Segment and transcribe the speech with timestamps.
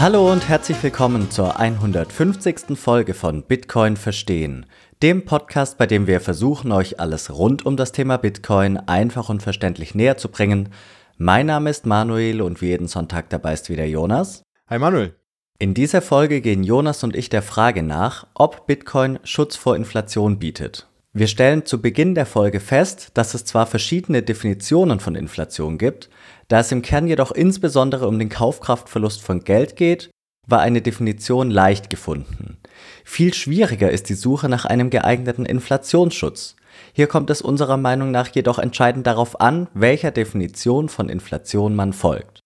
[0.00, 2.76] Hallo und herzlich willkommen zur 150.
[2.76, 4.66] Folge von Bitcoin Verstehen,
[5.02, 9.42] dem Podcast, bei dem wir versuchen, euch alles rund um das Thema Bitcoin einfach und
[9.42, 10.70] verständlich näher zu bringen.
[11.16, 14.42] Mein Name ist Manuel und wie jeden Sonntag dabei ist wieder Jonas.
[14.68, 15.14] Hi Manuel.
[15.58, 20.38] In dieser Folge gehen Jonas und ich der Frage nach, ob Bitcoin Schutz vor Inflation
[20.38, 20.88] bietet.
[21.16, 26.10] Wir stellen zu Beginn der Folge fest, dass es zwar verschiedene Definitionen von Inflation gibt,
[26.48, 30.10] da es im Kern jedoch insbesondere um den Kaufkraftverlust von Geld geht,
[30.46, 32.58] war eine Definition leicht gefunden.
[33.04, 36.56] Viel schwieriger ist die Suche nach einem geeigneten Inflationsschutz.
[36.92, 41.92] Hier kommt es unserer Meinung nach jedoch entscheidend darauf an, welcher Definition von Inflation man
[41.92, 42.40] folgt.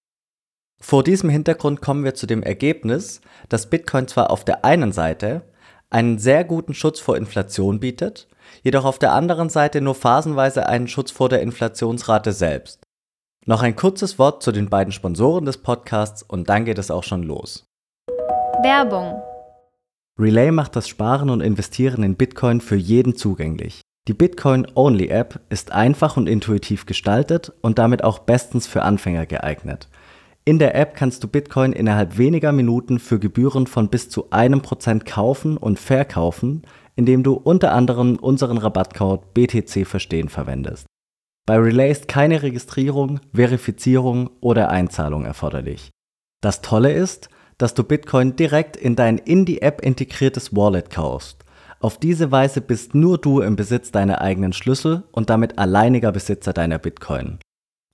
[0.80, 5.42] Vor diesem Hintergrund kommen wir zu dem Ergebnis, dass Bitcoin zwar auf der einen Seite
[5.90, 8.28] einen sehr guten Schutz vor Inflation bietet,
[8.62, 12.87] jedoch auf der anderen Seite nur phasenweise einen Schutz vor der Inflationsrate selbst.
[13.46, 17.04] Noch ein kurzes Wort zu den beiden Sponsoren des Podcasts und dann geht es auch
[17.04, 17.64] schon los.
[18.62, 19.22] Werbung
[20.18, 23.82] Relay macht das Sparen und Investieren in Bitcoin für jeden zugänglich.
[24.08, 29.88] Die Bitcoin-Only-App ist einfach und intuitiv gestaltet und damit auch bestens für Anfänger geeignet.
[30.44, 34.62] In der App kannst du Bitcoin innerhalb weniger Minuten für Gebühren von bis zu einem
[34.62, 36.62] Prozent kaufen und verkaufen,
[36.96, 40.86] indem du unter anderem unseren Rabattcode BTC Verstehen verwendest.
[41.48, 45.88] Bei Relay ist keine Registrierung, Verifizierung oder Einzahlung erforderlich.
[46.42, 51.46] Das Tolle ist, dass du Bitcoin direkt in dein in die App integriertes Wallet kaufst.
[51.80, 56.52] Auf diese Weise bist nur du im Besitz deiner eigenen Schlüssel und damit alleiniger Besitzer
[56.52, 57.38] deiner Bitcoin.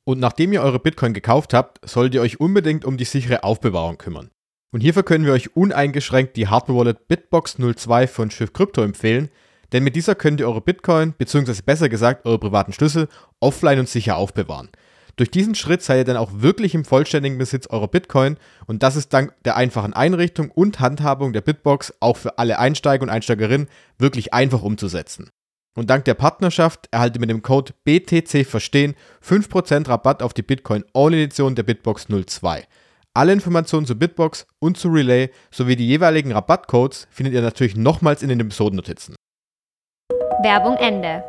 [0.02, 3.98] Und nachdem ihr eure Bitcoin gekauft habt, solltet ihr euch unbedingt um die sichere Aufbewahrung
[3.98, 4.30] kümmern.
[4.72, 9.30] Und hierfür können wir euch uneingeschränkt die Hardware-Wallet Bitbox 02 von Schiff Crypto empfehlen,
[9.74, 13.08] denn mit dieser könnt ihr eure Bitcoin, beziehungsweise besser gesagt eure privaten Schlüssel,
[13.40, 14.70] offline und sicher aufbewahren.
[15.16, 18.94] Durch diesen Schritt seid ihr dann auch wirklich im vollständigen Besitz eurer Bitcoin und das
[18.94, 23.68] ist dank der einfachen Einrichtung und Handhabung der Bitbox auch für alle Einsteiger und Einsteigerinnen
[23.98, 25.30] wirklich einfach umzusetzen.
[25.76, 28.94] Und dank der Partnerschaft erhaltet ihr mit dem Code BTC Verstehen
[29.26, 32.64] 5% Rabatt auf die Bitcoin All Edition der Bitbox 02.
[33.12, 38.22] Alle Informationen zu Bitbox und zu Relay sowie die jeweiligen Rabattcodes findet ihr natürlich nochmals
[38.22, 39.16] in den Episodennotizen.
[40.44, 41.24] Werbung Ende.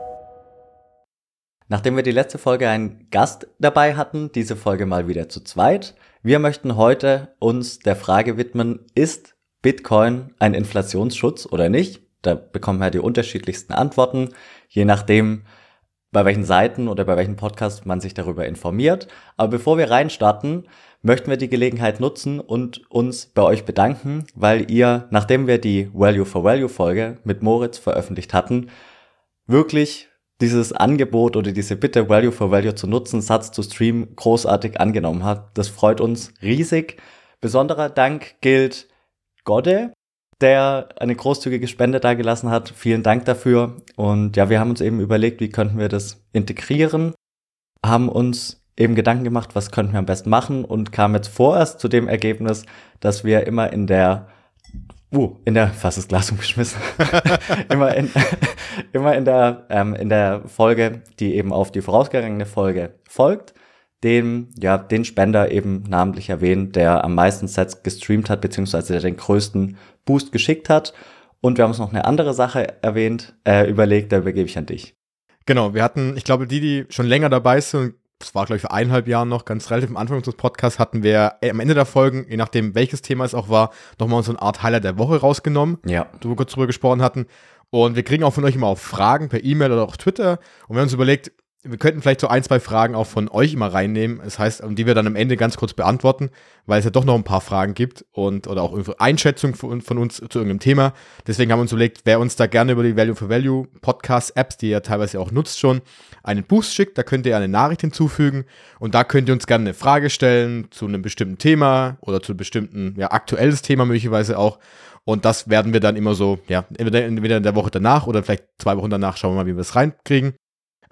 [1.70, 5.96] Nachdem wir die letzte Folge einen Gast dabei hatten, diese Folge mal wieder zu zweit.
[6.22, 12.02] Wir möchten heute uns der Frage widmen, ist Bitcoin ein Inflationsschutz oder nicht?
[12.24, 14.32] Da bekommen wir die unterschiedlichsten Antworten,
[14.68, 15.46] je nachdem,
[16.12, 19.08] bei welchen Seiten oder bei welchen Podcasts man sich darüber informiert.
[19.38, 20.68] Aber bevor wir reinstarten,
[21.04, 25.90] möchten wir die Gelegenheit nutzen und uns bei euch bedanken, weil ihr, nachdem wir die
[25.94, 28.70] Value for Value Folge mit Moritz veröffentlicht hatten,
[29.48, 30.10] wirklich
[30.42, 35.24] dieses Angebot oder diese Bitte Value for Value zu nutzen, Satz zu streamen, großartig angenommen
[35.24, 35.58] hat.
[35.58, 36.98] Das freut uns riesig.
[37.40, 38.88] Besonderer Dank gilt
[39.44, 39.94] Godde,
[40.42, 42.70] der eine großzügige Spende dagelassen hat.
[42.70, 43.78] Vielen Dank dafür.
[43.96, 47.14] Und ja, wir haben uns eben überlegt, wie könnten wir das integrieren,
[47.86, 51.80] haben uns eben Gedanken gemacht, was könnten wir am besten machen und kamen jetzt vorerst
[51.80, 52.66] zu dem Ergebnis,
[53.00, 54.28] dass wir immer in der
[55.14, 56.80] Uh, in der, fast das Glas umgeschmissen.
[57.70, 58.12] immer, in,
[58.94, 63.54] immer in der, ähm, in der Folge, die eben auf die vorausgegangene Folge folgt,
[64.04, 69.02] den, ja, den Spender eben namentlich erwähnt, der am meisten Sets gestreamt hat, beziehungsweise der
[69.02, 70.94] den größten Boost geschickt hat.
[71.42, 74.66] Und wir haben uns noch eine andere Sache erwähnt, äh, überlegt, da übergebe ich an
[74.66, 74.96] dich.
[75.46, 78.62] Genau, wir hatten, ich glaube, die, die schon länger dabei sind, das war, glaube ich,
[78.62, 81.76] vor eineinhalb Jahren noch, ganz relativ am Anfang unseres Podcasts, hatten wir äh, am Ende
[81.76, 83.70] der Folgen, je nachdem welches Thema es auch war,
[84.00, 86.08] nochmal so eine Art Highlight der Woche rausgenommen, ja.
[86.22, 87.28] wo wir kurz drüber gesprochen hatten.
[87.70, 90.40] Und wir kriegen auch von euch immer auch Fragen per E-Mail oder auch Twitter.
[90.68, 91.34] Und wir haben uns überlegt,
[91.68, 94.22] wir könnten vielleicht so ein, zwei Fragen auch von euch immer reinnehmen.
[94.24, 96.30] Das heißt, die wir dann am Ende ganz kurz beantworten,
[96.66, 99.98] weil es ja doch noch ein paar Fragen gibt und oder auch Einschätzungen von, von
[99.98, 100.94] uns zu irgendeinem Thema.
[101.26, 104.38] Deswegen haben wir uns überlegt, wer uns da gerne über die Value for Value Podcast
[104.38, 105.82] Apps, die ihr teilweise auch nutzt schon,
[106.26, 108.46] einen Boost schickt, da könnt ihr eine Nachricht hinzufügen
[108.80, 112.32] und da könnt ihr uns gerne eine Frage stellen zu einem bestimmten Thema oder zu
[112.32, 114.60] einem bestimmten, ja, aktuelles Thema möglicherweise auch.
[115.04, 118.46] Und das werden wir dann immer so, ja, entweder, in der Woche danach oder vielleicht
[118.58, 120.34] zwei Wochen danach schauen wir mal, wie wir es reinkriegen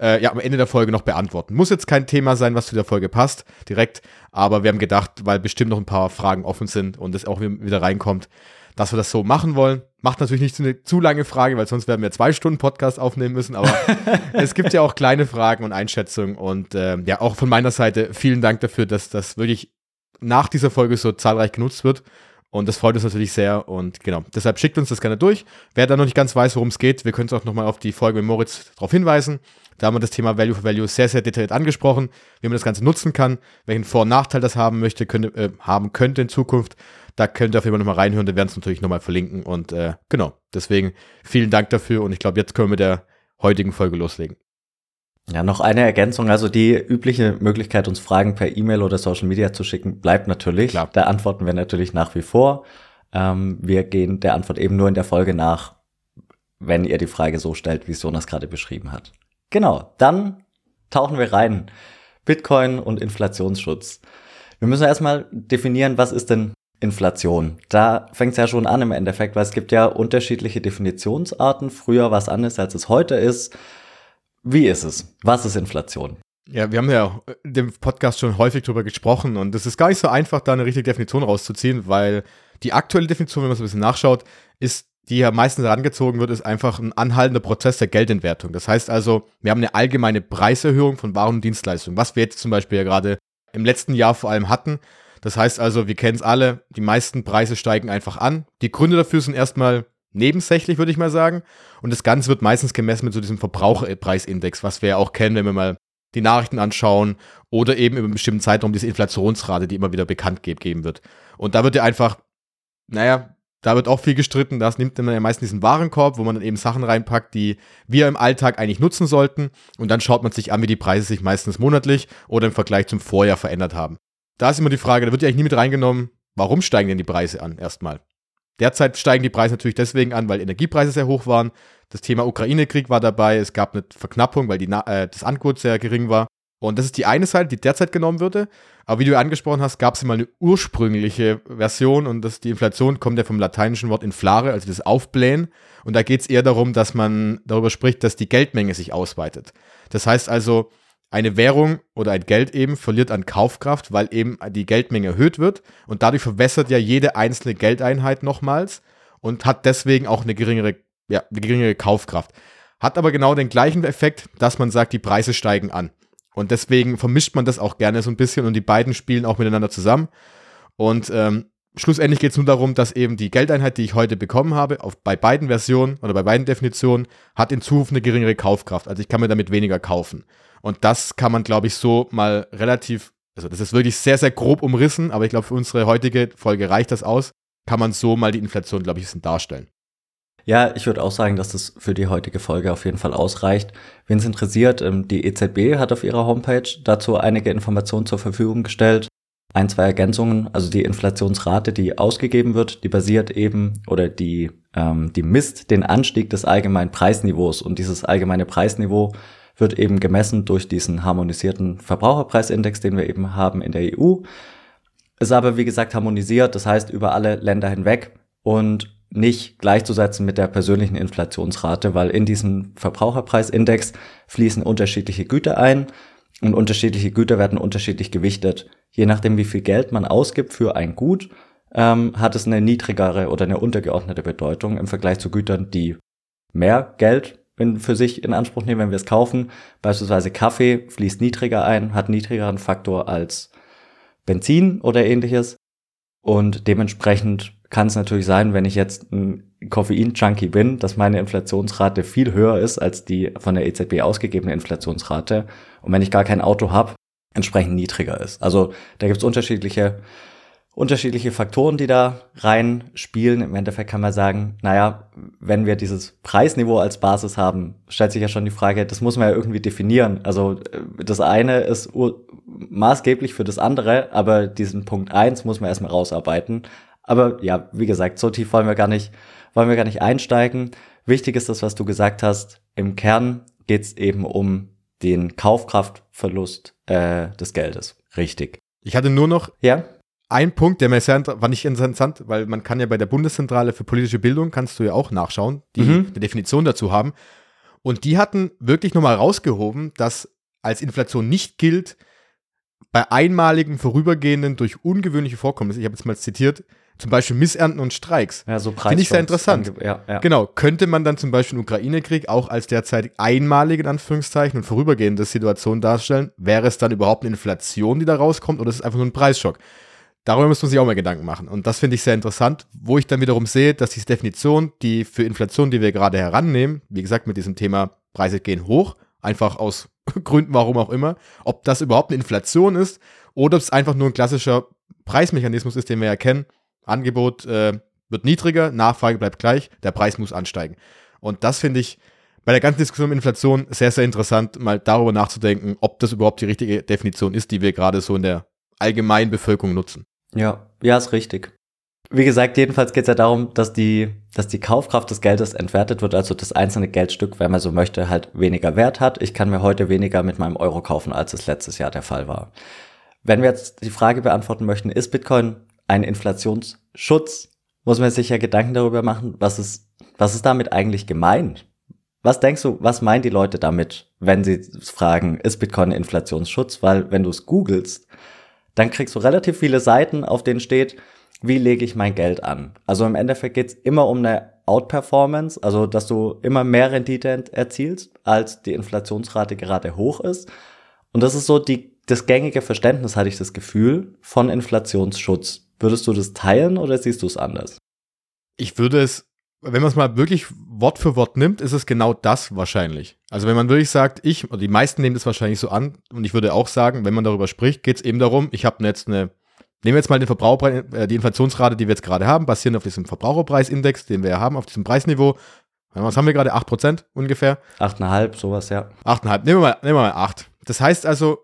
[0.00, 1.54] äh, ja, am Ende der Folge noch beantworten.
[1.54, 5.24] Muss jetzt kein Thema sein, was zu der Folge passt, direkt, aber wir haben gedacht,
[5.24, 8.28] weil bestimmt noch ein paar Fragen offen sind und es auch wieder reinkommt,
[8.76, 9.82] dass wir das so machen wollen.
[10.00, 12.98] Macht natürlich nicht so eine zu lange Frage, weil sonst werden wir zwei Stunden Podcast
[12.98, 13.72] aufnehmen müssen, aber
[14.32, 18.10] es gibt ja auch kleine Fragen und Einschätzungen und äh, ja, auch von meiner Seite
[18.12, 19.72] vielen Dank dafür, dass das wirklich
[20.20, 22.02] nach dieser Folge so zahlreich genutzt wird
[22.50, 23.68] Und das freut uns natürlich sehr.
[23.68, 25.44] Und genau, deshalb schickt uns das gerne durch.
[25.74, 27.78] Wer da noch nicht ganz weiß, worum es geht, wir können es auch nochmal auf
[27.78, 29.40] die Folge mit Moritz darauf hinweisen.
[29.78, 32.10] Da haben wir das Thema Value for Value sehr, sehr detailliert angesprochen,
[32.40, 35.50] wie man das Ganze nutzen kann, welchen Vor- und Nachteil das haben möchte, könnte, äh,
[35.58, 36.76] haben könnte in Zukunft.
[37.16, 39.44] Da könnt ihr auf jeden Fall nochmal reinhören, wir werden es natürlich nochmal verlinken.
[39.44, 42.02] Und äh, genau, deswegen vielen Dank dafür.
[42.02, 43.06] Und ich glaube, jetzt können wir mit der
[43.40, 44.36] heutigen Folge loslegen.
[45.32, 46.28] Ja, noch eine Ergänzung.
[46.28, 50.72] Also die übliche Möglichkeit, uns Fragen per E-Mail oder Social Media zu schicken, bleibt natürlich.
[50.72, 50.90] Klar.
[50.92, 52.64] Da antworten wir natürlich nach wie vor.
[53.12, 55.76] Ähm, wir gehen der Antwort eben nur in der Folge nach,
[56.58, 59.12] wenn ihr die Frage so stellt, wie es Jonas gerade beschrieben hat.
[59.50, 60.44] Genau, dann
[60.90, 61.70] tauchen wir rein.
[62.24, 64.00] Bitcoin und Inflationsschutz.
[64.58, 66.54] Wir müssen erstmal definieren, was ist denn
[66.84, 67.58] Inflation?
[67.68, 71.70] Da fängt es ja schon an im Endeffekt, weil es gibt ja unterschiedliche Definitionsarten.
[71.70, 73.56] Früher war es anders, als es heute ist.
[74.42, 75.16] Wie ist es?
[75.22, 76.18] Was ist Inflation?
[76.50, 79.88] Ja, wir haben ja in dem Podcast schon häufig drüber gesprochen und es ist gar
[79.88, 82.22] nicht so einfach, da eine richtige Definition rauszuziehen, weil
[82.62, 84.24] die aktuelle Definition, wenn man so ein bisschen nachschaut,
[84.60, 88.52] ist, die ja meistens herangezogen wird, ist einfach ein anhaltender Prozess der Geldentwertung.
[88.52, 92.38] Das heißt also, wir haben eine allgemeine Preiserhöhung von Waren und Dienstleistungen, was wir jetzt
[92.38, 93.18] zum Beispiel ja gerade
[93.54, 94.80] im letzten Jahr vor allem hatten.
[95.24, 98.44] Das heißt also, wir kennen es alle, die meisten Preise steigen einfach an.
[98.60, 101.42] Die Gründe dafür sind erstmal nebensächlich, würde ich mal sagen.
[101.80, 105.34] Und das Ganze wird meistens gemessen mit so diesem Verbraucherpreisindex, was wir ja auch kennen,
[105.34, 105.78] wenn wir mal
[106.14, 107.16] die Nachrichten anschauen
[107.48, 111.00] oder eben über einen bestimmten Zeitraum diese Inflationsrate, die immer wieder bekannt gegeben wird.
[111.38, 112.18] Und da wird ja einfach,
[112.86, 114.58] naja, da wird auch viel gestritten.
[114.58, 117.56] Das nimmt man ja meistens diesen Warenkorb, wo man dann eben Sachen reinpackt, die
[117.86, 119.52] wir im Alltag eigentlich nutzen sollten.
[119.78, 122.88] Und dann schaut man sich an, wie die Preise sich meistens monatlich oder im Vergleich
[122.88, 123.96] zum Vorjahr verändert haben.
[124.38, 126.98] Da ist immer die Frage, da wird ja eigentlich nie mit reingenommen, warum steigen denn
[126.98, 128.00] die Preise an erstmal?
[128.60, 131.50] Derzeit steigen die Preise natürlich deswegen an, weil Energiepreise sehr hoch waren.
[131.88, 133.36] Das Thema Ukraine-Krieg war dabei.
[133.36, 136.28] Es gab eine Verknappung, weil die, äh, das Angebot sehr gering war.
[136.60, 138.48] Und das ist die eine Seite, die derzeit genommen würde.
[138.86, 143.00] Aber wie du angesprochen hast, gab es mal eine ursprüngliche Version und das, die Inflation
[143.00, 145.48] kommt ja vom lateinischen Wort inflare, also das Aufblähen.
[145.84, 149.52] Und da geht es eher darum, dass man darüber spricht, dass die Geldmenge sich ausweitet.
[149.90, 150.70] Das heißt also,
[151.14, 155.62] eine Währung oder ein Geld eben verliert an Kaufkraft, weil eben die Geldmenge erhöht wird
[155.86, 158.82] und dadurch verwässert ja jede einzelne Geldeinheit nochmals
[159.20, 160.74] und hat deswegen auch eine geringere,
[161.06, 162.32] ja, eine geringere Kaufkraft.
[162.80, 165.90] Hat aber genau den gleichen Effekt, dass man sagt, die Preise steigen an.
[166.34, 169.38] Und deswegen vermischt man das auch gerne so ein bisschen und die beiden spielen auch
[169.38, 170.08] miteinander zusammen.
[170.74, 171.46] Und ähm,
[171.76, 174.96] schlussendlich geht es nur darum, dass eben die Geldeinheit, die ich heute bekommen habe, auf,
[174.96, 178.88] bei beiden Versionen oder bei beiden Definitionen, hat in Zukunft eine geringere Kaufkraft.
[178.88, 180.24] Also ich kann mir damit weniger kaufen.
[180.62, 184.30] Und das kann man, glaube ich, so mal relativ, also das ist wirklich sehr, sehr
[184.30, 187.32] grob umrissen, aber ich glaube, für unsere heutige Folge reicht das aus.
[187.66, 189.68] Kann man so mal die Inflation, glaube ich, ein bisschen darstellen.
[190.46, 193.72] Ja, ich würde auch sagen, dass das für die heutige Folge auf jeden Fall ausreicht.
[194.06, 198.62] Wen es interessiert, ähm, die EZB hat auf ihrer Homepage dazu einige Informationen zur Verfügung
[198.62, 199.08] gestellt.
[199.54, 205.12] Ein, zwei Ergänzungen, also die Inflationsrate, die ausgegeben wird, die basiert eben oder die, ähm,
[205.12, 209.12] die misst den Anstieg des allgemeinen Preisniveaus und dieses allgemeine Preisniveau
[209.56, 214.16] wird eben gemessen durch diesen harmonisierten Verbraucherpreisindex, den wir eben haben in der EU.
[215.20, 220.36] Ist aber, wie gesagt, harmonisiert, das heißt über alle Länder hinweg und nicht gleichzusetzen mit
[220.36, 223.92] der persönlichen Inflationsrate, weil in diesen Verbraucherpreisindex
[224.26, 225.86] fließen unterschiedliche Güter ein
[226.40, 228.68] und unterschiedliche Güter werden unterschiedlich gewichtet.
[228.96, 231.28] Je nachdem, wie viel Geld man ausgibt für ein Gut,
[231.74, 235.96] ähm, hat es eine niedrigere oder eine untergeordnete Bedeutung im Vergleich zu Gütern, die
[236.52, 239.50] mehr Geld in, für sich in Anspruch nehmen, wenn wir es kaufen.
[239.82, 243.50] Beispielsweise Kaffee fließt niedriger ein, hat niedrigeren Faktor als
[244.26, 245.56] Benzin oder ähnliches.
[246.22, 252.04] Und dementsprechend kann es natürlich sein, wenn ich jetzt ein Koffein-Junkie bin, dass meine Inflationsrate
[252.04, 255.46] viel höher ist als die von der EZB ausgegebene Inflationsrate.
[255.82, 256.94] Und wenn ich gar kein Auto habe,
[257.34, 258.42] entsprechend niedriger ist.
[258.42, 260.00] Also da gibt es unterschiedliche
[260.74, 263.42] unterschiedliche Faktoren, die da reinspielen.
[263.42, 268.20] Im Endeffekt kann man sagen, naja, wenn wir dieses Preisniveau als Basis haben, stellt sich
[268.20, 270.20] ja schon die Frage, das muss man ja irgendwie definieren.
[270.24, 271.90] Also äh, das eine ist
[272.46, 276.62] maßgeblich für das andere, aber diesen Punkt eins muss man erstmal rausarbeiten.
[277.04, 279.12] Aber ja, wie gesagt, so tief wollen wir gar nicht,
[279.52, 280.72] wollen wir gar nicht einsteigen.
[281.06, 282.60] Wichtig ist das, was du gesagt hast.
[282.74, 284.70] Im Kern geht es eben um
[285.04, 287.96] den Kaufkraftverlust äh, des Geldes.
[288.16, 288.58] Richtig.
[288.82, 289.84] Ich hatte nur noch ja?
[290.28, 293.72] ein Punkt, der mir sehr war nicht interessant, weil man kann ja bei der Bundeszentrale
[293.72, 296.06] für politische Bildung, kannst du ja auch nachschauen, die mhm.
[296.08, 297.12] eine Definition dazu haben.
[297.82, 301.98] Und die hatten wirklich nochmal rausgehoben, dass als Inflation nicht gilt,
[302.92, 306.64] bei einmaligen, vorübergehenden, durch ungewöhnliche Vorkommnisse, ich habe jetzt mal zitiert,
[306.98, 308.44] zum Beispiel Missernten und Streiks.
[308.46, 309.72] Ja, so Finde ich sehr interessant.
[309.80, 310.18] Ja, ja.
[310.18, 310.46] Genau.
[310.46, 315.24] Könnte man dann zum Beispiel den Ukraine-Krieg auch als derzeit einmalige, in Anführungszeichen, und vorübergehende
[315.24, 316.30] Situation darstellen?
[316.36, 319.12] Wäre es dann überhaupt eine Inflation, die da rauskommt, oder ist es einfach nur ein
[319.12, 319.58] Preisschock?
[320.24, 321.48] Darüber muss man sich auch mal Gedanken machen.
[321.48, 325.04] Und das finde ich sehr interessant, wo ich dann wiederum sehe, dass diese Definition, die
[325.04, 329.56] für Inflation, die wir gerade herannehmen, wie gesagt, mit diesem Thema Preise gehen hoch, einfach
[329.56, 329.88] aus
[330.24, 333.00] Gründen, warum auch immer, ob das überhaupt eine Inflation ist
[333.34, 334.68] oder ob es einfach nur ein klassischer
[335.04, 336.46] Preismechanismus ist, den wir erkennen.
[336.84, 340.76] Angebot äh, wird niedriger, Nachfrage bleibt gleich, der Preis muss ansteigen.
[341.20, 341.98] Und das finde ich
[342.44, 346.40] bei der ganzen Diskussion um Inflation sehr, sehr interessant, mal darüber nachzudenken, ob das überhaupt
[346.40, 348.46] die richtige Definition ist, die wir gerade so in der
[348.78, 350.04] allgemeinen Bevölkerung nutzen.
[350.34, 351.52] Ja, ja, ist richtig.
[352.10, 356.02] Wie gesagt, jedenfalls geht es ja darum, dass die, dass die Kaufkraft des Geldes entwertet
[356.02, 359.22] wird, also das einzelne Geldstück, wenn man so möchte, halt weniger Wert hat.
[359.22, 362.28] Ich kann mir heute weniger mit meinem Euro kaufen, als es letztes Jahr der Fall
[362.28, 362.52] war.
[363.22, 367.50] Wenn wir jetzt die Frage beantworten möchten, ist Bitcoin ein Inflationsschutz,
[367.84, 371.66] muss man sich ja Gedanken darüber machen, was ist, was ist damit eigentlich gemeint?
[372.22, 376.82] Was denkst du, was meinen die Leute damit, wenn sie fragen, ist Bitcoin Inflationsschutz?
[376.82, 378.06] Weil wenn du es googelst,
[378.74, 380.96] dann kriegst du relativ viele Seiten, auf denen steht,
[381.42, 382.72] wie lege ich mein Geld an?
[382.86, 388.10] Also im Endeffekt geht's immer um eine Outperformance, also dass du immer mehr Rendite erzielst,
[388.24, 390.50] als die Inflationsrate gerade hoch ist.
[391.12, 395.63] Und das ist so die, das gängige Verständnis, hatte ich das Gefühl, von Inflationsschutz.
[395.78, 397.78] Würdest du das teilen oder siehst du es anders?
[398.56, 399.26] Ich würde es,
[399.60, 403.18] wenn man es mal wirklich Wort für Wort nimmt, ist es genau das wahrscheinlich.
[403.30, 406.24] Also wenn man wirklich sagt, ich, oder die meisten nehmen das wahrscheinlich so an, und
[406.24, 409.08] ich würde auch sagen, wenn man darüber spricht, geht es eben darum, ich habe jetzt
[409.08, 409.30] eine
[409.84, 412.78] Nehmen wir jetzt mal den Verbraucher, äh, die Inflationsrate, die wir jetzt gerade haben, basierend
[412.78, 415.36] auf diesem Verbraucherpreisindex, den wir ja haben, auf diesem Preisniveau.
[415.92, 416.54] Was haben wir gerade?
[416.54, 417.58] 8% ungefähr?
[417.78, 418.90] 8,5, sowas, ja.
[419.04, 419.44] 8,5.
[419.44, 420.50] Nehmen wir mal, nehmen wir mal 8.
[420.64, 421.38] Das heißt also,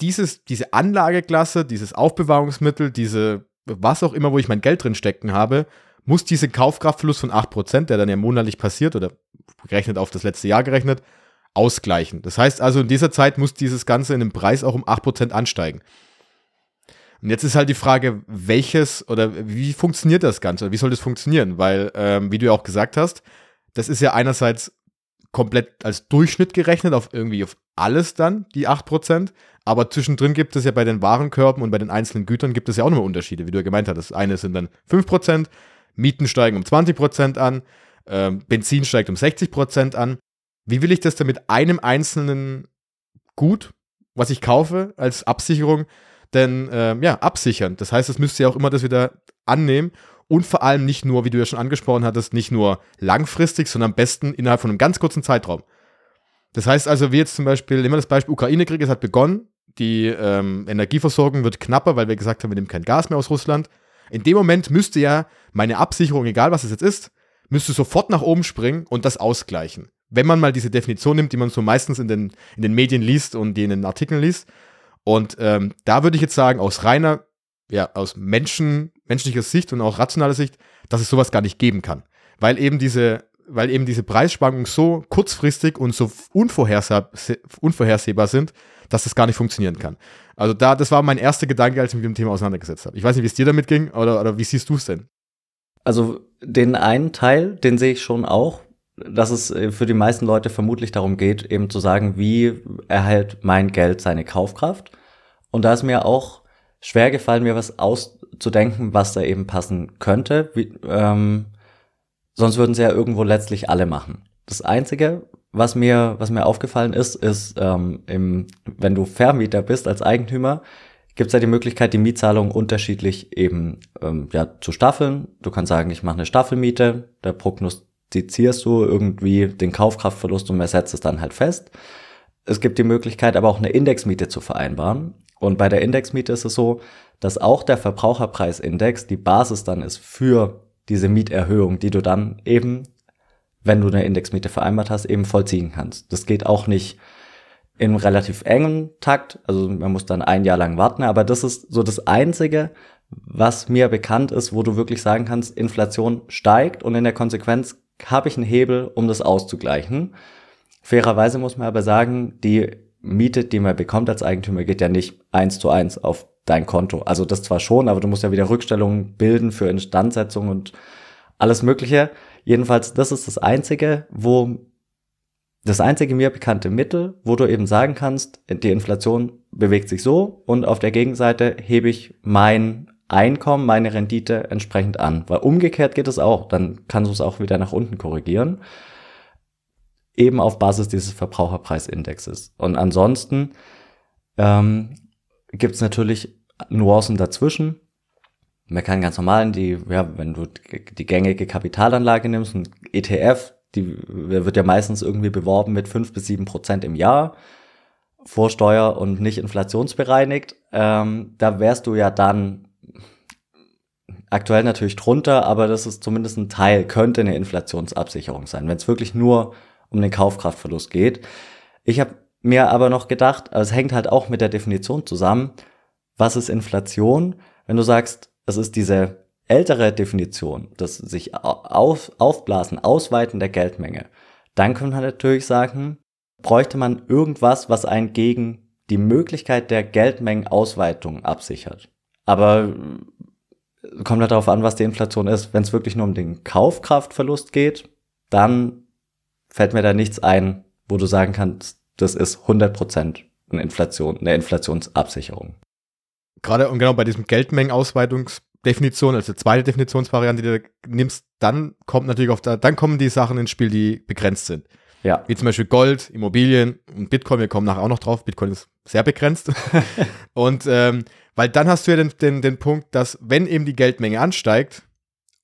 [0.00, 5.32] dieses, diese Anlageklasse, dieses Aufbewahrungsmittel, diese, was auch immer, wo ich mein Geld drin stecken
[5.32, 5.66] habe,
[6.04, 9.12] muss diese Kaufkraftverlust von 8%, der dann ja monatlich passiert oder
[9.68, 11.02] gerechnet auf das letzte Jahr gerechnet,
[11.54, 12.20] ausgleichen.
[12.22, 15.30] Das heißt also, in dieser Zeit muss dieses Ganze in dem Preis auch um 8%
[15.30, 15.80] ansteigen.
[17.22, 20.72] Und jetzt ist halt die Frage, welches oder wie funktioniert das Ganze?
[20.72, 21.56] Wie soll das funktionieren?
[21.56, 23.22] Weil, ähm, wie du ja auch gesagt hast,
[23.72, 24.72] das ist ja einerseits
[25.34, 29.32] komplett als Durchschnitt gerechnet auf irgendwie auf alles dann, die 8%.
[29.66, 32.76] Aber zwischendrin gibt es ja bei den Warenkörben und bei den einzelnen Gütern gibt es
[32.76, 33.96] ja auch nochmal Unterschiede, wie du ja gemeint hast.
[33.96, 35.46] Das eine sind dann 5%,
[35.96, 37.62] Mieten steigen um 20% an,
[38.06, 40.18] ähm, Benzin steigt um 60% an.
[40.66, 42.68] Wie will ich das denn mit einem einzelnen
[43.36, 43.74] Gut,
[44.14, 45.86] was ich kaufe, als Absicherung
[46.34, 47.76] denn ähm, ja, absichern.
[47.76, 49.12] Das heißt, es müsste ja auch immer das wieder
[49.46, 49.92] annehmen
[50.28, 53.92] und vor allem nicht nur, wie du ja schon angesprochen hattest, nicht nur langfristig, sondern
[53.92, 55.62] am besten innerhalb von einem ganz kurzen Zeitraum.
[56.52, 59.48] Das heißt also, wie jetzt zum Beispiel, nehmen wir das Beispiel Ukraine-Krieg, es hat begonnen,
[59.78, 63.30] die ähm, Energieversorgung wird knapper, weil wir gesagt haben, wir nehmen kein Gas mehr aus
[63.30, 63.68] Russland.
[64.10, 67.10] In dem Moment müsste ja meine Absicherung, egal was es jetzt ist,
[67.48, 69.88] müsste sofort nach oben springen und das ausgleichen.
[70.10, 73.02] Wenn man mal diese Definition nimmt, die man so meistens in den, in den Medien
[73.02, 74.48] liest und die in den Artikeln liest,
[75.02, 77.26] und ähm, da würde ich jetzt sagen, aus reiner,
[77.70, 80.56] ja, aus Menschen, menschlicher Sicht und auch rationaler Sicht,
[80.88, 82.02] dass es sowas gar nicht geben kann.
[82.38, 87.10] Weil eben diese, weil eben diese Preisschwankungen so kurzfristig und so unvorhersehbar,
[87.60, 88.52] unvorhersehbar sind,
[88.88, 89.96] dass das gar nicht funktionieren kann.
[90.36, 92.96] Also da, das war mein erster Gedanke, als ich mich mit dem Thema auseinandergesetzt habe.
[92.96, 95.08] Ich weiß nicht, wie es dir damit ging oder, oder wie siehst du es denn?
[95.84, 98.62] Also den einen Teil, den sehe ich schon auch,
[98.96, 103.38] dass es äh, für die meisten Leute vermutlich darum geht, eben zu sagen, wie erhält
[103.42, 104.90] mein Geld seine Kaufkraft.
[105.50, 106.42] Und da ist mir auch
[106.80, 107.78] schwer gefallen, mir was
[108.34, 110.50] auszudenken, was da eben passen könnte.
[110.54, 111.46] Wie, ähm,
[112.34, 114.22] sonst würden sie ja irgendwo letztlich alle machen.
[114.46, 119.88] Das Einzige, was mir, was mir aufgefallen ist, ist, ähm, im, wenn du Vermieter bist
[119.88, 120.62] als Eigentümer,
[121.14, 125.28] gibt es ja die Möglichkeit, die Mietzahlung unterschiedlich eben ähm, ja, zu staffeln.
[125.40, 130.94] Du kannst sagen, ich mache eine Staffelmiete, Prognost prognostizierst du irgendwie den Kaufkraftverlust und ersetzt
[130.94, 131.70] es dann halt fest.
[132.44, 135.14] Es gibt die Möglichkeit, aber auch eine Indexmiete zu vereinbaren.
[135.40, 136.80] Und bei der Indexmiete ist es so,
[137.20, 142.82] dass auch der Verbraucherpreisindex die Basis dann ist für diese Mieterhöhung, die du dann eben,
[143.62, 146.12] wenn du eine Indexmiete vereinbart hast, eben vollziehen kannst.
[146.12, 146.98] Das geht auch nicht
[147.78, 151.72] im relativ engen Takt, also man muss dann ein Jahr lang warten, aber das ist
[151.72, 152.70] so das Einzige,
[153.10, 157.76] was mir bekannt ist, wo du wirklich sagen kannst, Inflation steigt und in der Konsequenz
[158.04, 160.14] habe ich einen Hebel, um das auszugleichen.
[160.82, 165.20] Fairerweise muss man aber sagen, die Miete, die man bekommt als Eigentümer, geht ja nicht
[165.30, 167.02] eins zu eins auf dein Konto.
[167.02, 170.72] Also das zwar schon, aber du musst ja wieder Rückstellungen bilden für Instandsetzung und
[171.38, 172.10] alles Mögliche.
[172.44, 174.58] Jedenfalls, das ist das einzige, wo
[175.64, 180.42] das einzige mir bekannte Mittel, wo du eben sagen kannst, die Inflation bewegt sich so
[180.46, 185.24] und auf der Gegenseite hebe ich mein Einkommen, meine Rendite entsprechend an.
[185.26, 188.60] Weil umgekehrt geht es auch, dann kannst du es auch wieder nach unten korrigieren.
[190.16, 192.54] Eben auf Basis dieses Verbraucherpreisindexes.
[192.58, 193.52] Und ansonsten
[194.36, 194.96] ähm,
[195.58, 196.36] gibt es natürlich
[196.68, 197.80] Nuancen dazwischen.
[198.66, 203.54] man kann ganz normal in die, ja, wenn du die gängige Kapitalanlage nimmst, ein ETF,
[203.74, 207.36] die wird ja meistens irgendwie beworben mit fünf bis sieben Prozent im Jahr,
[208.24, 210.56] Vorsteuer und nicht inflationsbereinigt.
[210.72, 212.68] Ähm, da wärst du ja dann
[214.30, 218.88] aktuell natürlich drunter, aber das ist zumindest ein Teil, könnte eine Inflationsabsicherung sein, wenn es
[218.88, 219.54] wirklich nur
[219.90, 221.26] um den Kaufkraftverlust geht.
[221.84, 225.52] Ich habe mir aber noch gedacht, aber es hängt halt auch mit der Definition zusammen,
[226.16, 227.36] was ist Inflation?
[227.66, 234.06] Wenn du sagst, es ist diese ältere Definition, das sich auf, aufblasen, ausweiten der Geldmenge,
[234.54, 235.98] dann können wir natürlich sagen,
[236.42, 241.88] bräuchte man irgendwas, was einen gegen die Möglichkeit der Geldmengenausweitung absichert.
[242.26, 242.74] Aber
[243.82, 245.54] äh, kommt halt darauf an, was die Inflation ist.
[245.54, 247.88] Wenn es wirklich nur um den Kaufkraftverlust geht,
[248.30, 248.86] dann
[249.48, 254.34] fällt mir da nichts ein, wo du sagen kannst, das ist 100% eine Inflation, eine
[254.34, 255.54] Inflationsabsicherung.
[256.42, 262.30] Gerade und genau bei diesem Geldmengenausweitungsdefinition, also zweite Definitionsvariante, die du nimmst, dann kommt natürlich
[262.30, 264.66] auf da, dann kommen die Sachen ins Spiel, die begrenzt sind.
[265.02, 265.22] Ja.
[265.26, 267.38] Wie zum Beispiel Gold, Immobilien und Bitcoin.
[267.38, 268.24] Wir kommen nachher auch noch drauf.
[268.24, 269.52] Bitcoin ist sehr begrenzt.
[270.32, 271.04] und ähm,
[271.36, 274.82] weil dann hast du ja den, den, den Punkt, dass wenn eben die Geldmenge ansteigt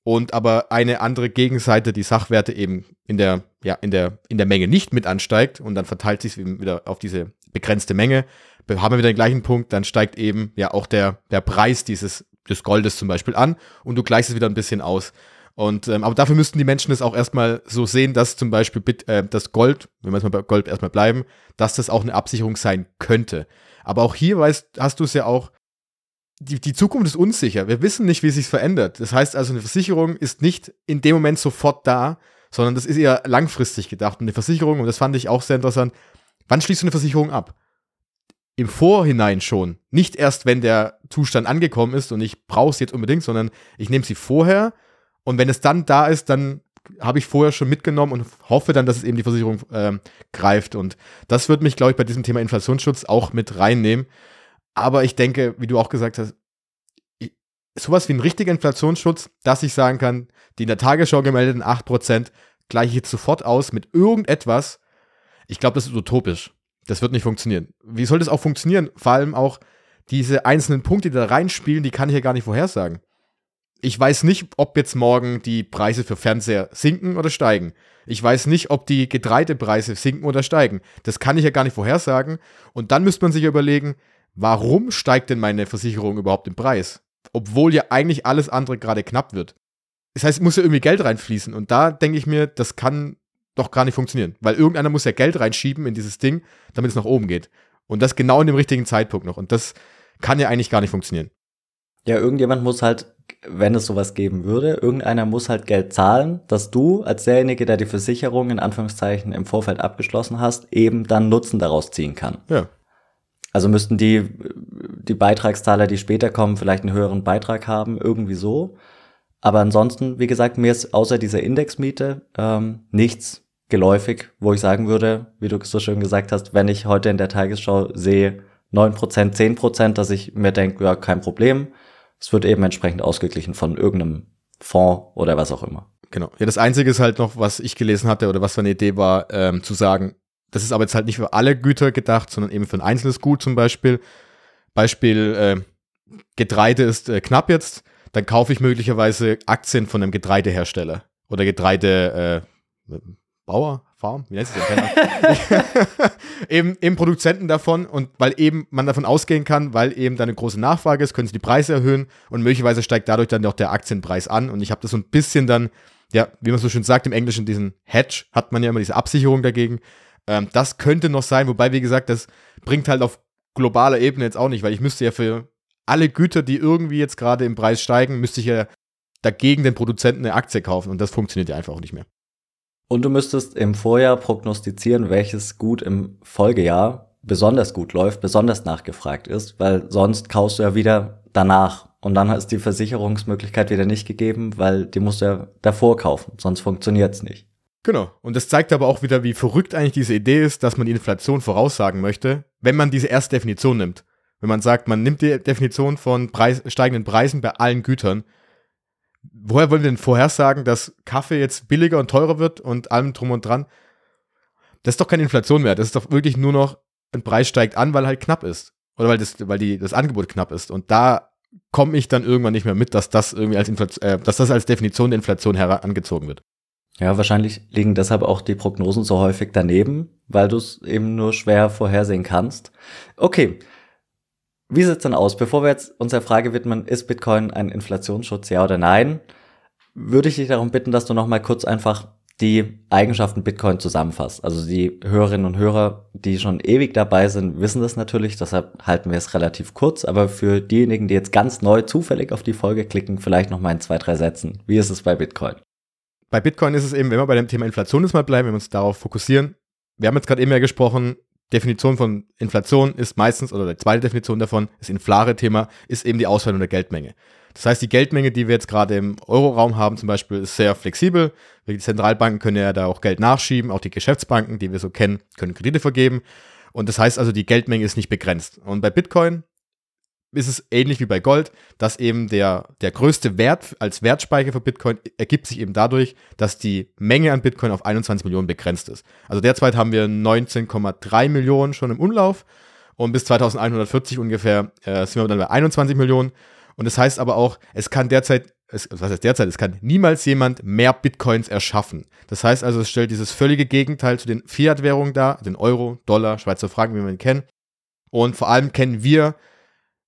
[0.03, 4.47] und aber eine andere Gegenseite die Sachwerte eben in der, ja, in der, in der
[4.47, 8.25] Menge nicht mit ansteigt und dann verteilt sich wieder auf diese begrenzte Menge,
[8.69, 12.25] haben wir wieder den gleichen Punkt, dann steigt eben ja auch der, der Preis dieses,
[12.49, 15.13] des Goldes zum Beispiel an und du gleichst es wieder ein bisschen aus.
[15.55, 18.81] Und, ähm, aber dafür müssten die Menschen es auch erstmal so sehen, dass zum Beispiel
[19.07, 21.25] äh, das Gold, wenn wir jetzt mal bei Gold erstmal bleiben,
[21.57, 23.47] dass das auch eine Absicherung sein könnte.
[23.83, 25.51] Aber auch hier weißt, hast du es ja auch,
[26.41, 27.67] die, die Zukunft ist unsicher.
[27.67, 28.99] Wir wissen nicht, wie sich verändert.
[28.99, 32.17] Das heißt also, eine Versicherung ist nicht in dem Moment sofort da,
[32.49, 34.19] sondern das ist eher langfristig gedacht.
[34.19, 35.93] Und eine Versicherung, und das fand ich auch sehr interessant,
[36.47, 37.53] wann schließt du eine Versicherung ab?
[38.55, 39.77] Im Vorhinein schon.
[39.91, 43.89] Nicht erst, wenn der Zustand angekommen ist und ich brauche es jetzt unbedingt, sondern ich
[43.89, 44.73] nehme sie vorher
[45.23, 46.61] und wenn es dann da ist, dann
[46.99, 49.93] habe ich vorher schon mitgenommen und hoffe dann, dass es eben die Versicherung äh,
[50.33, 50.75] greift.
[50.75, 54.07] Und das wird mich, glaube ich, bei diesem Thema Inflationsschutz auch mit reinnehmen.
[54.73, 56.35] Aber ich denke, wie du auch gesagt hast,
[57.75, 62.31] sowas wie ein richtiger Inflationsschutz, dass ich sagen kann, die in der Tagesschau gemeldeten 8%
[62.69, 64.79] gleiche ich jetzt sofort aus mit irgendetwas.
[65.47, 66.53] Ich glaube, das ist utopisch.
[66.87, 67.73] Das wird nicht funktionieren.
[67.83, 68.89] Wie soll das auch funktionieren?
[68.95, 69.59] Vor allem auch
[70.09, 72.99] diese einzelnen Punkte, die da reinspielen, die kann ich ja gar nicht vorhersagen.
[73.81, 77.73] Ich weiß nicht, ob jetzt morgen die Preise für Fernseher sinken oder steigen.
[78.05, 80.81] Ich weiß nicht, ob die Getreidepreise sinken oder steigen.
[81.03, 82.37] Das kann ich ja gar nicht vorhersagen.
[82.73, 83.95] Und dann müsste man sich überlegen,
[84.33, 87.01] warum steigt denn meine Versicherung überhaupt im Preis?
[87.33, 89.55] Obwohl ja eigentlich alles andere gerade knapp wird.
[90.13, 91.53] Das heißt, es muss ja irgendwie Geld reinfließen.
[91.53, 93.17] Und da denke ich mir, das kann
[93.55, 94.35] doch gar nicht funktionieren.
[94.41, 96.41] Weil irgendeiner muss ja Geld reinschieben in dieses Ding,
[96.73, 97.49] damit es nach oben geht.
[97.87, 99.37] Und das genau in dem richtigen Zeitpunkt noch.
[99.37, 99.73] Und das
[100.21, 101.31] kann ja eigentlich gar nicht funktionieren.
[102.05, 103.05] Ja, irgendjemand muss halt
[103.47, 107.77] wenn es sowas geben würde, irgendeiner muss halt Geld zahlen, dass du als derjenige, der
[107.77, 112.37] die Versicherung in Anführungszeichen im Vorfeld abgeschlossen hast, eben dann Nutzen daraus ziehen kann.
[112.49, 112.67] Ja.
[113.51, 114.29] Also müssten die,
[115.03, 118.77] die Beitragszahler, die später kommen, vielleicht einen höheren Beitrag haben, irgendwie so.
[119.41, 124.87] Aber ansonsten, wie gesagt, mir ist außer dieser Indexmiete ähm, nichts geläufig, wo ich sagen
[124.87, 129.33] würde, wie du so schön gesagt hast, wenn ich heute in der Tagesschau sehe, 9%,
[129.35, 131.67] 10%, dass ich mir denke, ja, kein Problem,
[132.19, 134.27] es wird eben entsprechend ausgeglichen von irgendeinem
[134.59, 135.89] Fonds oder was auch immer.
[136.11, 136.29] Genau.
[136.37, 138.97] Ja, das Einzige ist halt noch, was ich gelesen hatte oder was für eine Idee
[138.97, 140.15] war, ähm, zu sagen,
[140.51, 143.19] das ist aber jetzt halt nicht für alle Güter gedacht, sondern eben für ein einzelnes
[143.19, 143.99] Gut zum Beispiel.
[144.73, 145.61] Beispiel, äh,
[146.35, 152.43] Getreide ist äh, knapp jetzt, dann kaufe ich möglicherweise Aktien von einem Getreidehersteller oder Getreidebauer,
[153.47, 155.63] äh, Farm, wie heißt es denn?
[156.49, 160.33] eben, eben Produzenten davon und weil eben man davon ausgehen kann, weil eben da eine
[160.33, 163.71] große Nachfrage ist, können sie die Preise erhöhen und möglicherweise steigt dadurch dann auch der
[163.71, 165.69] Aktienpreis an und ich habe das so ein bisschen dann,
[166.13, 168.95] ja, wie man so schön sagt im Englischen, diesen Hedge hat man ja immer diese
[168.95, 169.79] Absicherung dagegen.
[170.31, 172.27] Ähm, das könnte noch sein, wobei, wie gesagt, das
[172.63, 173.19] bringt halt auf
[173.53, 175.49] globaler Ebene jetzt auch nicht, weil ich müsste ja für
[175.85, 178.67] alle Güter, die irgendwie jetzt gerade im Preis steigen, müsste ich ja
[179.21, 182.05] dagegen den Produzenten eine Aktie kaufen und das funktioniert ja einfach auch nicht mehr.
[182.87, 189.27] Und du müsstest im Vorjahr prognostizieren, welches Gut im Folgejahr besonders gut läuft, besonders nachgefragt
[189.27, 191.89] ist, weil sonst kaufst du ja wieder danach.
[191.99, 196.33] Und dann ist die Versicherungsmöglichkeit wieder nicht gegeben, weil die musst du ja davor kaufen,
[196.37, 197.50] sonst funktioniert's nicht.
[197.83, 198.11] Genau.
[198.21, 200.91] Und das zeigt aber auch wieder, wie verrückt eigentlich diese Idee ist, dass man die
[200.91, 204.05] Inflation voraussagen möchte, wenn man diese erste Definition nimmt.
[204.39, 208.23] Wenn man sagt, man nimmt die Definition von Preis, steigenden Preisen bei allen Gütern
[209.23, 213.31] woher wollen wir denn vorhersagen, dass Kaffee jetzt billiger und teurer wird und allem drum
[213.31, 213.65] und dran?
[214.83, 215.75] Das ist doch keine Inflation mehr.
[215.75, 216.77] Das ist doch wirklich nur noch,
[217.13, 218.73] ein Preis steigt an, weil halt knapp ist.
[218.97, 220.71] Oder weil das, weil die, das Angebot knapp ist.
[220.71, 221.29] Und da
[221.71, 224.49] komme ich dann irgendwann nicht mehr mit, dass das irgendwie als Inflation, äh, dass das
[224.49, 226.43] als Definition der Inflation herangezogen wird.
[227.01, 231.33] Ja, wahrscheinlich liegen deshalb auch die Prognosen so häufig daneben, weil du es eben nur
[231.33, 232.71] schwer vorhersehen kannst.
[233.17, 233.57] Okay.
[234.69, 235.35] Wie sieht's dann aus?
[235.35, 239.19] Bevor wir jetzt uns der Frage widmen, ist Bitcoin ein Inflationsschutz, ja oder nein,
[239.95, 242.07] würde ich dich darum bitten, dass du nochmal kurz einfach
[242.39, 244.43] die Eigenschaften Bitcoin zusammenfasst.
[244.43, 249.09] Also die Hörerinnen und Hörer, die schon ewig dabei sind, wissen das natürlich, deshalb halten
[249.09, 250.05] wir es relativ kurz.
[250.05, 253.71] Aber für diejenigen, die jetzt ganz neu zufällig auf die Folge klicken, vielleicht noch mal
[253.71, 254.59] in zwei, drei Sätzen.
[254.67, 255.55] Wie ist es bei Bitcoin?
[256.31, 258.53] Bei Bitcoin ist es eben, wenn wir bei dem Thema Inflation jetzt mal bleiben, wenn
[258.53, 259.55] wir uns darauf fokussieren.
[259.97, 261.17] Wir haben jetzt gerade eben ja gesprochen,
[261.51, 266.17] Definition von Inflation ist meistens, oder die zweite Definition davon, das inflare Thema, ist eben
[266.17, 267.15] die Ausweitung der Geldmenge.
[267.53, 270.73] Das heißt, die Geldmenge, die wir jetzt gerade im Euroraum haben, zum Beispiel, ist sehr
[270.73, 271.33] flexibel.
[271.67, 275.19] Die Zentralbanken können ja da auch Geld nachschieben, auch die Geschäftsbanken, die wir so kennen,
[275.37, 276.21] können Kredite vergeben.
[276.71, 278.57] Und das heißt also, die Geldmenge ist nicht begrenzt.
[278.59, 279.43] Und bei Bitcoin
[280.33, 284.61] ist es ähnlich wie bei Gold, dass eben der, der größte Wert als Wertspeicher für
[284.61, 289.05] Bitcoin ergibt sich eben dadurch, dass die Menge an Bitcoin auf 21 Millionen begrenzt ist.
[289.27, 292.45] Also derzeit haben wir 19,3 Millionen schon im Umlauf
[292.95, 296.31] und bis 2140 ungefähr äh, sind wir dann bei 21 Millionen.
[296.75, 300.23] Und das heißt aber auch, es kann derzeit, es, was heißt derzeit, es kann niemals
[300.23, 302.05] jemand mehr Bitcoins erschaffen.
[302.27, 306.39] Das heißt also, es stellt dieses völlige Gegenteil zu den Fiat-Währungen dar, den Euro, Dollar,
[306.39, 307.43] Schweizer Franken, wie wir ihn kennen.
[308.09, 309.35] Und vor allem kennen wir,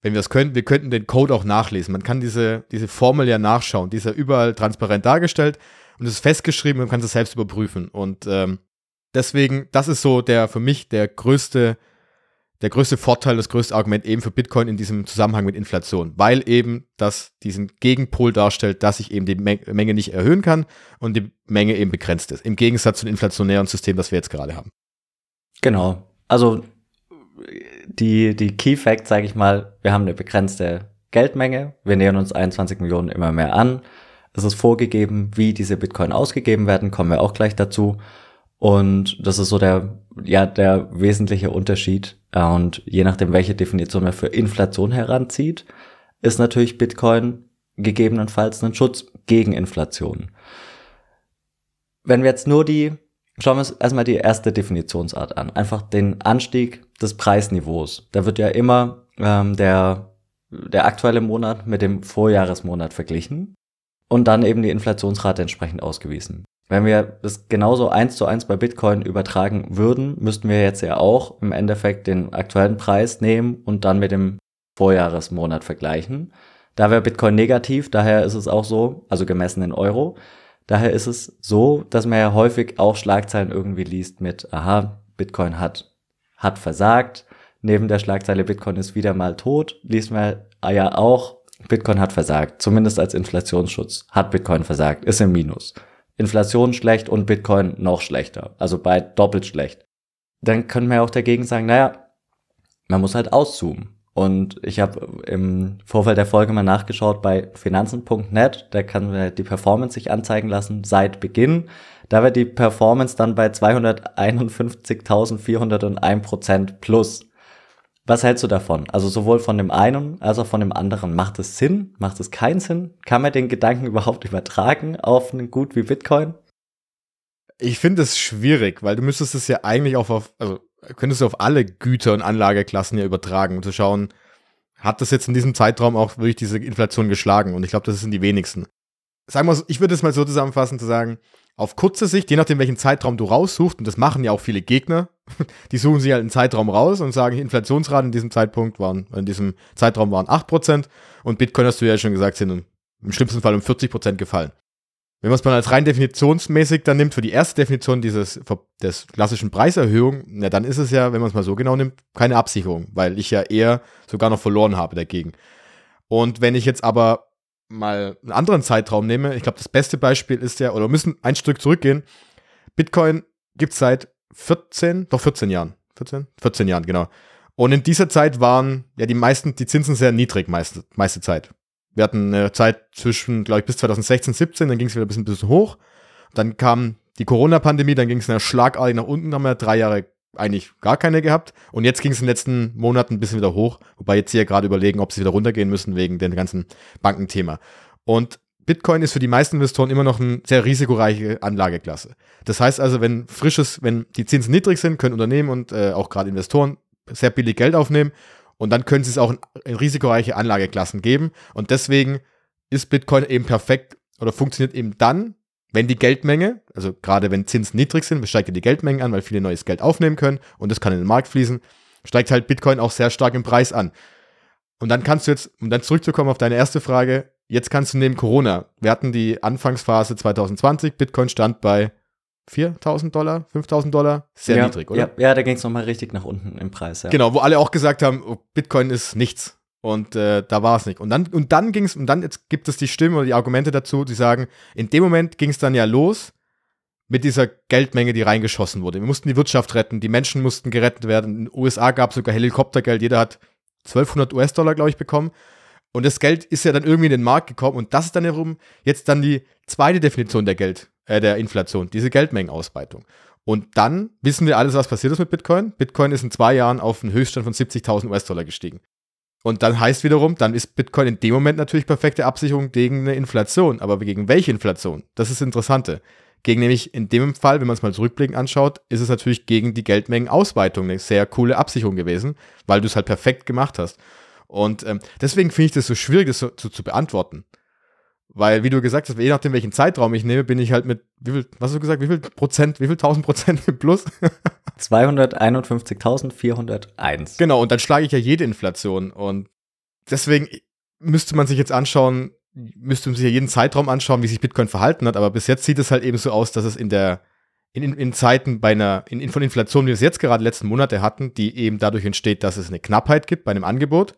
[0.04, 1.94] wenn wir es können, wir könnten den Code auch nachlesen.
[1.94, 3.90] Man kann diese, diese Formel ja nachschauen.
[3.90, 5.58] Die ist ja überall transparent dargestellt
[5.98, 7.88] und es ist festgeschrieben und man kann es selbst überprüfen.
[7.88, 8.60] Und ähm,
[9.16, 11.78] deswegen, das ist so der für mich der größte
[12.62, 16.48] der größte Vorteil, das größte Argument eben für Bitcoin in diesem Zusammenhang mit Inflation, weil
[16.48, 20.66] eben das diesen Gegenpol darstellt, dass ich eben die Menge nicht erhöhen kann
[20.98, 24.56] und die Menge eben begrenzt ist, im Gegensatz zum inflationären System, das wir jetzt gerade
[24.56, 24.70] haben.
[25.62, 26.08] Genau.
[26.30, 26.64] Also
[27.88, 32.32] die, die Key Facts, sage ich mal, wir haben eine begrenzte Geldmenge, wir nähern uns
[32.32, 33.82] 21 Millionen immer mehr an.
[34.34, 37.98] Es ist vorgegeben, wie diese Bitcoin ausgegeben werden, kommen wir auch gleich dazu.
[38.58, 42.18] Und das ist so der, ja, der wesentliche Unterschied.
[42.34, 45.66] Und je nachdem, welche Definition man für Inflation heranzieht,
[46.22, 50.32] ist natürlich Bitcoin gegebenenfalls ein Schutz gegen Inflation.
[52.04, 52.94] Wenn wir jetzt nur die,
[53.40, 55.50] schauen wir uns erstmal die erste Definitionsart an.
[55.52, 58.08] Einfach den Anstieg des Preisniveaus.
[58.12, 60.14] Da wird ja immer ähm, der,
[60.50, 63.56] der aktuelle Monat mit dem Vorjahresmonat verglichen
[64.10, 66.46] und dann eben die Inflationsrate entsprechend ausgewiesen.
[66.70, 70.98] Wenn wir das genauso eins zu eins bei Bitcoin übertragen würden, müssten wir jetzt ja
[70.98, 74.40] auch im Endeffekt den aktuellen Preis nehmen und dann mit dem
[74.78, 76.34] Vorjahresmonat vergleichen.
[76.76, 80.18] Da wäre Bitcoin negativ, daher ist es auch so, also gemessen in Euro.
[80.66, 85.60] Daher ist es so, dass man ja häufig auch Schlagzeilen irgendwie liest mit, aha, Bitcoin
[85.60, 85.93] hat,
[86.44, 87.26] hat versagt.
[87.62, 91.38] Neben der Schlagzeile Bitcoin ist wieder mal tot, liest man ja auch,
[91.70, 92.62] Bitcoin hat versagt.
[92.62, 95.74] Zumindest als Inflationsschutz hat Bitcoin versagt, ist im Minus.
[96.18, 98.56] Inflation schlecht und Bitcoin noch schlechter.
[98.60, 99.86] Also bei doppelt schlecht.
[100.42, 102.10] Dann können wir auch dagegen sagen, naja,
[102.90, 103.90] man muss halt auszoomen.
[104.14, 109.44] Und ich habe im Vorfeld der Folge mal nachgeschaut bei finanzen.net, da kann man die
[109.44, 111.70] Performance sich anzeigen lassen seit Beginn.
[112.14, 117.26] Da wird die Performance dann bei 251.401 Prozent plus.
[118.06, 118.88] Was hältst du davon?
[118.92, 121.16] Also sowohl von dem einen als auch von dem anderen.
[121.16, 121.96] Macht es Sinn?
[121.98, 122.94] Macht es keinen Sinn?
[123.04, 126.36] Kann man den Gedanken überhaupt übertragen auf ein Gut wie Bitcoin?
[127.58, 130.60] Ich finde es schwierig, weil du müsstest es ja eigentlich auch auf, also
[130.96, 134.10] könntest du auf alle Güter und Anlageklassen ja übertragen und zu schauen,
[134.76, 137.56] hat das jetzt in diesem Zeitraum auch wirklich diese Inflation geschlagen?
[137.56, 138.68] Und ich glaube, das sind die wenigsten.
[139.26, 141.18] Sagen wir, ich würde es mal so zusammenfassen, zu sagen,
[141.56, 144.62] auf kurze Sicht, je nachdem, welchen Zeitraum du raussuchst, und das machen ja auch viele
[144.62, 145.10] Gegner,
[145.72, 149.26] die suchen sich halt einen Zeitraum raus und sagen, Inflationsraten in diesem Zeitpunkt waren, in
[149.26, 150.86] diesem Zeitraum waren 8%
[151.24, 152.66] und Bitcoin, hast du ja schon gesagt, sind
[153.02, 154.52] im schlimmsten Fall um 40% gefallen.
[155.22, 158.42] Wenn man es mal als rein definitionsmäßig dann nimmt, für die erste Definition dieses
[158.82, 161.94] des klassischen Preiserhöhung, na, dann ist es ja, wenn man es mal so genau nimmt,
[162.14, 165.32] keine Absicherung, weil ich ja eher sogar noch verloren habe dagegen.
[166.10, 167.28] Und wenn ich jetzt aber
[167.74, 171.18] mal einen anderen Zeitraum nehme, ich glaube, das beste Beispiel ist ja, oder wir müssen
[171.22, 172.04] ein Stück zurückgehen.
[172.76, 173.24] Bitcoin
[173.56, 175.74] gibt es seit 14, doch 14 Jahren.
[175.98, 176.28] 14?
[176.42, 177.08] 14 Jahren, genau.
[177.56, 181.54] Und in dieser Zeit waren ja die meisten, die Zinsen sehr niedrig, meiste, meiste Zeit.
[181.94, 185.08] Wir hatten eine Zeit zwischen, glaube ich, bis 2016, 17, dann ging es wieder ein
[185.08, 185.78] bisschen, bisschen hoch.
[186.34, 190.72] Dann kam die Corona-Pandemie, dann ging es schlagartig nach unten, haben wir drei Jahre eigentlich
[190.82, 191.54] gar keine gehabt.
[191.72, 194.46] Und jetzt ging es in den letzten Monaten ein bisschen wieder hoch, wobei jetzt hier
[194.46, 196.66] gerade überlegen, ob sie wieder runtergehen müssen wegen dem ganzen
[197.02, 197.60] Bankenthema.
[198.06, 202.16] Und Bitcoin ist für die meisten Investoren immer noch eine sehr risikoreiche Anlageklasse.
[202.46, 206.10] Das heißt also, wenn frisches, wenn die Zinsen niedrig sind, können Unternehmen und äh, auch
[206.10, 206.78] gerade Investoren
[207.10, 208.12] sehr billig Geld aufnehmen.
[208.58, 211.32] Und dann können sie es auch in, in risikoreiche Anlageklassen geben.
[211.54, 212.20] Und deswegen
[212.70, 215.36] ist Bitcoin eben perfekt oder funktioniert eben dann,
[215.74, 219.24] wenn die Geldmenge, also gerade wenn Zinsen niedrig sind, steigt ja die Geldmengen an, weil
[219.24, 221.62] viele neues Geld aufnehmen können und das kann in den Markt fließen,
[222.06, 223.92] steigt halt Bitcoin auch sehr stark im Preis an.
[224.80, 227.98] Und dann kannst du jetzt, um dann zurückzukommen auf deine erste Frage, jetzt kannst du
[227.98, 231.92] neben Corona, wir hatten die Anfangsphase 2020, Bitcoin stand bei
[232.50, 235.00] 4000 Dollar, 5000 Dollar, sehr ja, niedrig, oder?
[235.00, 237.04] Ja, ja da ging es nochmal richtig nach unten im Preis.
[237.04, 237.10] Ja.
[237.10, 239.58] Genau, wo alle auch gesagt haben, oh, Bitcoin ist nichts.
[239.84, 241.02] Und äh, da war es nicht.
[241.02, 243.34] Und dann, und dann ging es, und dann jetzt gibt es die Stimmen oder die
[243.34, 246.32] Argumente dazu, die sagen, in dem Moment ging es dann ja los
[247.10, 249.02] mit dieser Geldmenge, die reingeschossen wurde.
[249.02, 251.36] Wir mussten die Wirtschaft retten, die Menschen mussten gerettet werden.
[251.36, 253.40] In den USA gab es sogar Helikoptergeld, jeder hat
[253.86, 255.32] 1200 US-Dollar, glaube ich, bekommen.
[255.92, 258.24] Und das Geld ist ja dann irgendwie in den Markt gekommen und das ist dann
[258.24, 263.04] herum jetzt dann die zweite Definition der Geld, äh, der Inflation, diese Geldmengenausbreitung.
[263.44, 265.74] Und dann wissen wir alles, was passiert ist mit Bitcoin.
[265.74, 268.80] Bitcoin ist in zwei Jahren auf einen Höchststand von 70.000 US-Dollar gestiegen.
[269.44, 273.16] Und dann heißt wiederum, dann ist Bitcoin in dem Moment natürlich perfekte Absicherung gegen eine
[273.16, 273.82] Inflation.
[273.82, 275.04] Aber gegen welche Inflation?
[275.16, 276.02] Das ist das Interessante.
[276.44, 279.74] Gegen nämlich in dem Fall, wenn man es mal zurückblickend anschaut, ist es natürlich gegen
[279.74, 282.36] die Geldmengenausweitung eine sehr coole Absicherung gewesen,
[282.68, 284.00] weil du es halt perfekt gemacht hast.
[284.48, 287.44] Und ähm, deswegen finde ich das so schwierig, das so, zu, zu beantworten.
[288.36, 291.04] Weil, wie du gesagt hast, je nachdem, welchen Zeitraum ich nehme, bin ich halt mit,
[291.20, 294.06] wie viel, was hast du gesagt, wie viel Prozent, wie viel tausend Prozent im Plus?
[294.80, 297.38] 251.401.
[297.38, 299.12] Genau, und dann schlage ich ja jede Inflation.
[299.12, 299.50] Und
[300.10, 300.48] deswegen
[301.00, 304.68] müsste man sich jetzt anschauen, müsste man sich ja jeden Zeitraum anschauen, wie sich Bitcoin
[304.68, 305.16] verhalten hat.
[305.16, 307.22] Aber bis jetzt sieht es halt eben so aus, dass es in der,
[307.72, 310.66] in, in, Zeiten bei einer, in, in von Inflation, wie wir es jetzt gerade letzten
[310.68, 314.16] Monate hatten, die eben dadurch entsteht, dass es eine Knappheit gibt bei einem Angebot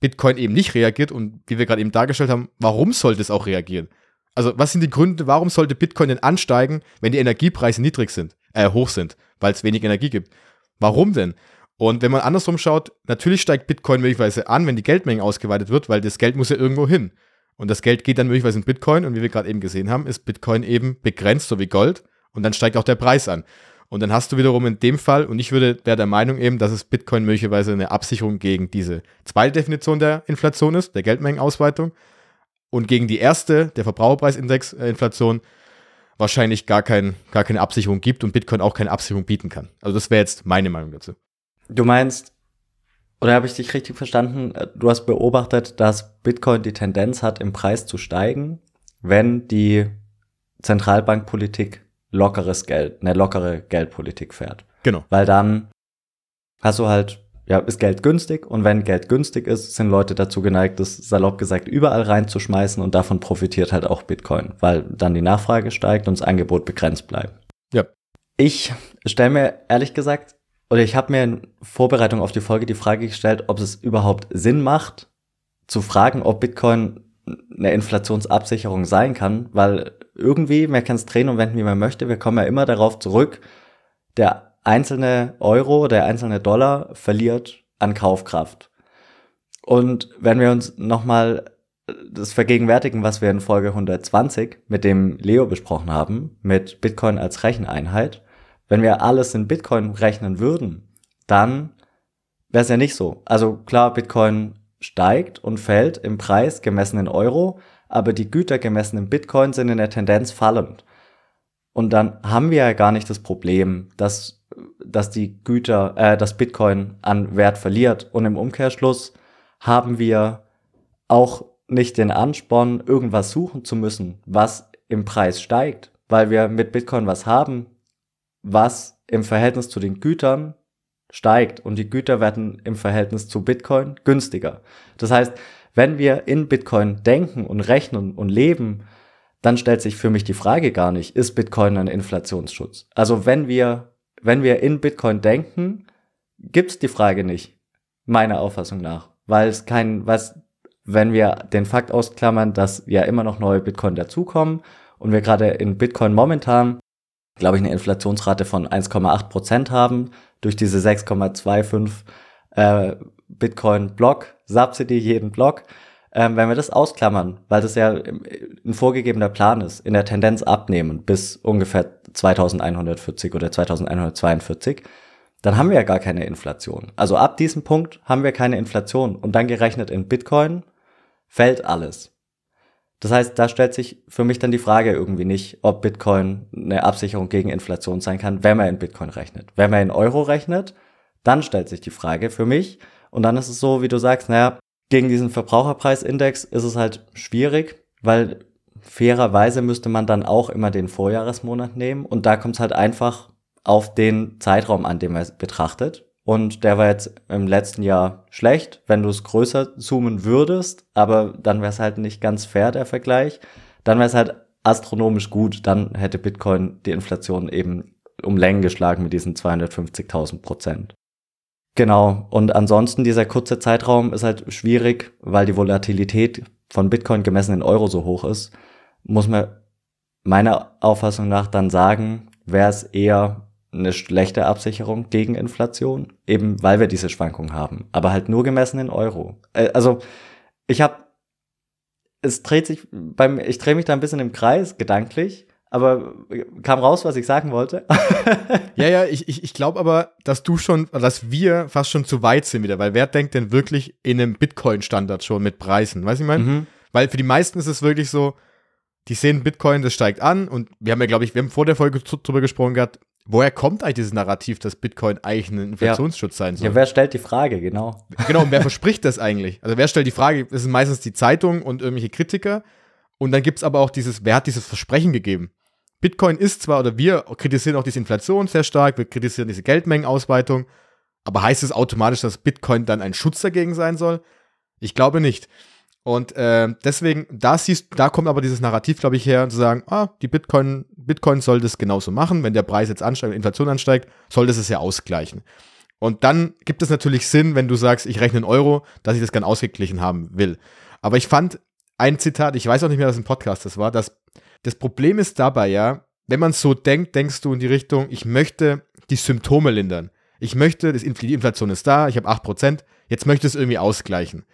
[0.00, 3.46] Bitcoin eben nicht reagiert und wie wir gerade eben dargestellt haben, warum sollte es auch
[3.46, 3.88] reagieren?
[4.34, 8.36] Also, was sind die Gründe, warum sollte Bitcoin denn ansteigen, wenn die Energiepreise niedrig sind,
[8.52, 10.30] äh, hoch sind, weil es wenig Energie gibt?
[10.80, 11.34] Warum denn?
[11.76, 15.88] Und wenn man andersrum schaut, natürlich steigt Bitcoin möglicherweise an, wenn die Geldmenge ausgeweitet wird,
[15.88, 17.12] weil das Geld muss ja irgendwo hin.
[17.56, 20.06] Und das Geld geht dann möglicherweise in Bitcoin und wie wir gerade eben gesehen haben,
[20.06, 22.04] ist Bitcoin eben begrenzt, so wie Gold.
[22.32, 23.44] Und dann steigt auch der Preis an.
[23.88, 26.58] Und dann hast du wiederum in dem Fall, und ich würde wäre der Meinung eben,
[26.58, 31.92] dass es Bitcoin möglicherweise eine Absicherung gegen diese zweite Definition der Inflation ist, der Geldmengenausweitung,
[32.70, 35.42] und gegen die erste, der Verbraucherpreisindex-Inflation,
[36.18, 39.68] wahrscheinlich gar, kein, gar keine Absicherung gibt und Bitcoin auch keine Absicherung bieten kann.
[39.80, 41.14] Also das wäre jetzt meine Meinung dazu.
[41.68, 42.32] Du meinst,
[43.20, 44.52] oder habe ich dich richtig verstanden?
[44.74, 48.60] Du hast beobachtet, dass Bitcoin die Tendenz hat, im Preis zu steigen,
[49.02, 49.86] wenn die
[50.62, 51.83] Zentralbankpolitik
[52.14, 54.64] lockeres Geld, eine lockere Geldpolitik fährt.
[54.82, 55.04] Genau.
[55.10, 55.68] Weil dann
[56.62, 60.40] hast du halt, ja, ist Geld günstig und wenn Geld günstig ist, sind Leute dazu
[60.40, 65.22] geneigt, das salopp gesagt überall reinzuschmeißen und davon profitiert halt auch Bitcoin, weil dann die
[65.22, 67.34] Nachfrage steigt und das Angebot begrenzt bleibt.
[67.72, 67.84] Ja.
[68.36, 68.72] Ich
[69.04, 70.36] stelle mir ehrlich gesagt,
[70.70, 74.26] oder ich habe mir in Vorbereitung auf die Folge die Frage gestellt, ob es überhaupt
[74.30, 75.08] Sinn macht,
[75.66, 81.38] zu fragen, ob Bitcoin eine Inflationsabsicherung sein kann, weil irgendwie, man kann es drehen und
[81.38, 83.40] wenden, wie man möchte, wir kommen ja immer darauf zurück,
[84.16, 88.70] der einzelne Euro, der einzelne Dollar verliert an Kaufkraft.
[89.62, 91.44] Und wenn wir uns nochmal
[92.10, 97.44] das vergegenwärtigen, was wir in Folge 120 mit dem Leo besprochen haben, mit Bitcoin als
[97.44, 98.22] Recheneinheit,
[98.68, 100.88] wenn wir alles in Bitcoin rechnen würden,
[101.26, 101.74] dann
[102.48, 103.22] wäre es ja nicht so.
[103.26, 108.98] Also klar, Bitcoin steigt und fällt im Preis gemessen in Euro, aber die Güter gemessen
[108.98, 110.84] in Bitcoin sind in der Tendenz fallend.
[111.72, 114.44] Und dann haben wir ja gar nicht das Problem, dass,
[114.84, 118.08] dass die Güter, äh, dass Bitcoin an Wert verliert.
[118.12, 119.12] Und im Umkehrschluss
[119.60, 120.44] haben wir
[121.08, 126.72] auch nicht den Ansporn, irgendwas suchen zu müssen, was im Preis steigt, weil wir mit
[126.72, 127.66] Bitcoin was haben,
[128.42, 130.54] was im Verhältnis zu den Gütern
[131.10, 134.60] steigt und die Güter werden im Verhältnis zu Bitcoin günstiger.
[134.96, 135.32] Das heißt,
[135.74, 138.84] wenn wir in Bitcoin denken und rechnen und leben,
[139.42, 142.88] dann stellt sich für mich die Frage gar nicht, ist Bitcoin ein Inflationsschutz?
[142.94, 145.86] Also wenn wir, wenn wir in Bitcoin denken,
[146.38, 147.58] gibt's die Frage nicht,
[148.06, 150.38] meiner Auffassung nach, weil es kein, was,
[150.84, 154.62] wenn wir den Fakt ausklammern, dass ja immer noch neue Bitcoin dazukommen
[154.98, 156.78] und wir gerade in Bitcoin momentan,
[157.36, 161.90] glaube ich, eine Inflationsrate von 1,8 Prozent haben, durch diese 6,25
[162.50, 162.96] äh,
[163.28, 165.64] Bitcoin Block, Subsidy jeden Block,
[166.12, 170.42] ähm, wenn wir das ausklammern, weil das ja ein vorgegebener Plan ist, in der Tendenz
[170.42, 174.82] abnehmen bis ungefähr 2140 oder 2142,
[175.42, 176.92] dann haben wir ja gar keine Inflation.
[176.96, 180.62] Also ab diesem Punkt haben wir keine Inflation und dann gerechnet in Bitcoin
[181.26, 182.12] fällt alles.
[183.00, 186.84] Das heißt, da stellt sich für mich dann die Frage irgendwie nicht, ob Bitcoin eine
[186.84, 189.50] Absicherung gegen Inflation sein kann, wenn man in Bitcoin rechnet.
[189.56, 190.74] Wenn man in Euro rechnet,
[191.22, 192.78] dann stellt sich die Frage für mich.
[193.14, 194.58] Und dann ist es so, wie du sagst, naja,
[194.90, 198.40] gegen diesen Verbraucherpreisindex ist es halt schwierig, weil
[198.80, 202.06] fairerweise müsste man dann auch immer den Vorjahresmonat nehmen.
[202.06, 203.30] Und da kommt es halt einfach
[203.62, 206.04] auf den Zeitraum an, den man betrachtet.
[206.24, 211.34] Und der war jetzt im letzten Jahr schlecht, wenn du es größer zoomen würdest, aber
[211.40, 213.38] dann wäre es halt nicht ganz fair, der Vergleich.
[213.84, 219.04] Dann wäre es halt astronomisch gut, dann hätte Bitcoin die Inflation eben um Längen geschlagen
[219.04, 220.94] mit diesen 250.000 Prozent.
[221.76, 227.52] Genau, und ansonsten dieser kurze Zeitraum ist halt schwierig, weil die Volatilität von Bitcoin gemessen
[227.52, 228.52] in Euro so hoch ist,
[229.02, 229.48] muss man
[230.22, 236.78] meiner Auffassung nach dann sagen, wäre es eher eine schlechte Absicherung gegen Inflation, eben weil
[236.78, 239.40] wir diese Schwankung haben, aber halt nur gemessen in Euro.
[239.52, 239.98] Äh, also
[240.68, 240.96] ich habe,
[242.22, 246.14] es dreht sich beim, ich drehe mich da ein bisschen im Kreis gedanklich, aber
[246.62, 247.84] kam raus, was ich sagen wollte.
[248.76, 252.22] ja, ja, ich, ich, ich glaube aber, dass du schon, dass wir fast schon zu
[252.22, 256.06] weit sind wieder, weil wer denkt denn wirklich in einem Bitcoin-Standard schon mit Preisen?
[256.06, 256.44] Weißt du, ich meine?
[256.44, 256.66] Mhm.
[256.92, 258.34] Weil für die meisten ist es wirklich so,
[259.08, 261.66] die sehen Bitcoin, das steigt an und wir haben ja, glaube ich, wir haben vor
[261.66, 266.36] der Folge drüber gesprochen gehabt, woher kommt eigentlich dieses Narrativ, dass Bitcoin eigentlich ein Inflationsschutz
[266.36, 266.68] sein soll?
[266.68, 268.06] Ja, wer stellt die Frage, genau.
[268.28, 269.58] Genau, und wer verspricht das eigentlich?
[269.60, 270.44] Also wer stellt die Frage?
[270.44, 272.62] Das sind meistens die Zeitungen und irgendwelche Kritiker.
[273.18, 275.50] Und dann gibt es aber auch dieses, wer hat dieses Versprechen gegeben?
[276.04, 280.66] Bitcoin ist zwar, oder wir kritisieren auch diese Inflation sehr stark, wir kritisieren diese Geldmengenausweitung,
[281.24, 284.20] aber heißt es automatisch, dass Bitcoin dann ein Schutz dagegen sein soll?
[284.80, 285.48] Ich glaube nicht.
[286.02, 289.82] Und äh, deswegen, da siehst, da kommt aber dieses Narrativ, glaube ich, her, zu sagen,
[289.86, 294.06] ah, die Bitcoin, Bitcoin soll das genauso machen, wenn der Preis jetzt ansteigt, Inflation ansteigt,
[294.28, 295.40] soll das es ja ausgleichen.
[296.00, 299.22] Und dann gibt es natürlich Sinn, wenn du sagst, ich rechne einen Euro, dass ich
[299.22, 300.58] das gern ausgeglichen haben will.
[301.00, 301.60] Aber ich fand
[301.96, 304.14] ein Zitat, ich weiß auch nicht mehr, was ein Podcast das war, dass
[304.64, 308.24] das Problem ist dabei ja, wenn man so denkt, denkst du in die Richtung, ich
[308.24, 310.10] möchte die Symptome lindern.
[310.40, 314.44] Ich möchte, die Inflation ist da, ich habe 8%, jetzt möchte ich es irgendwie ausgleichen.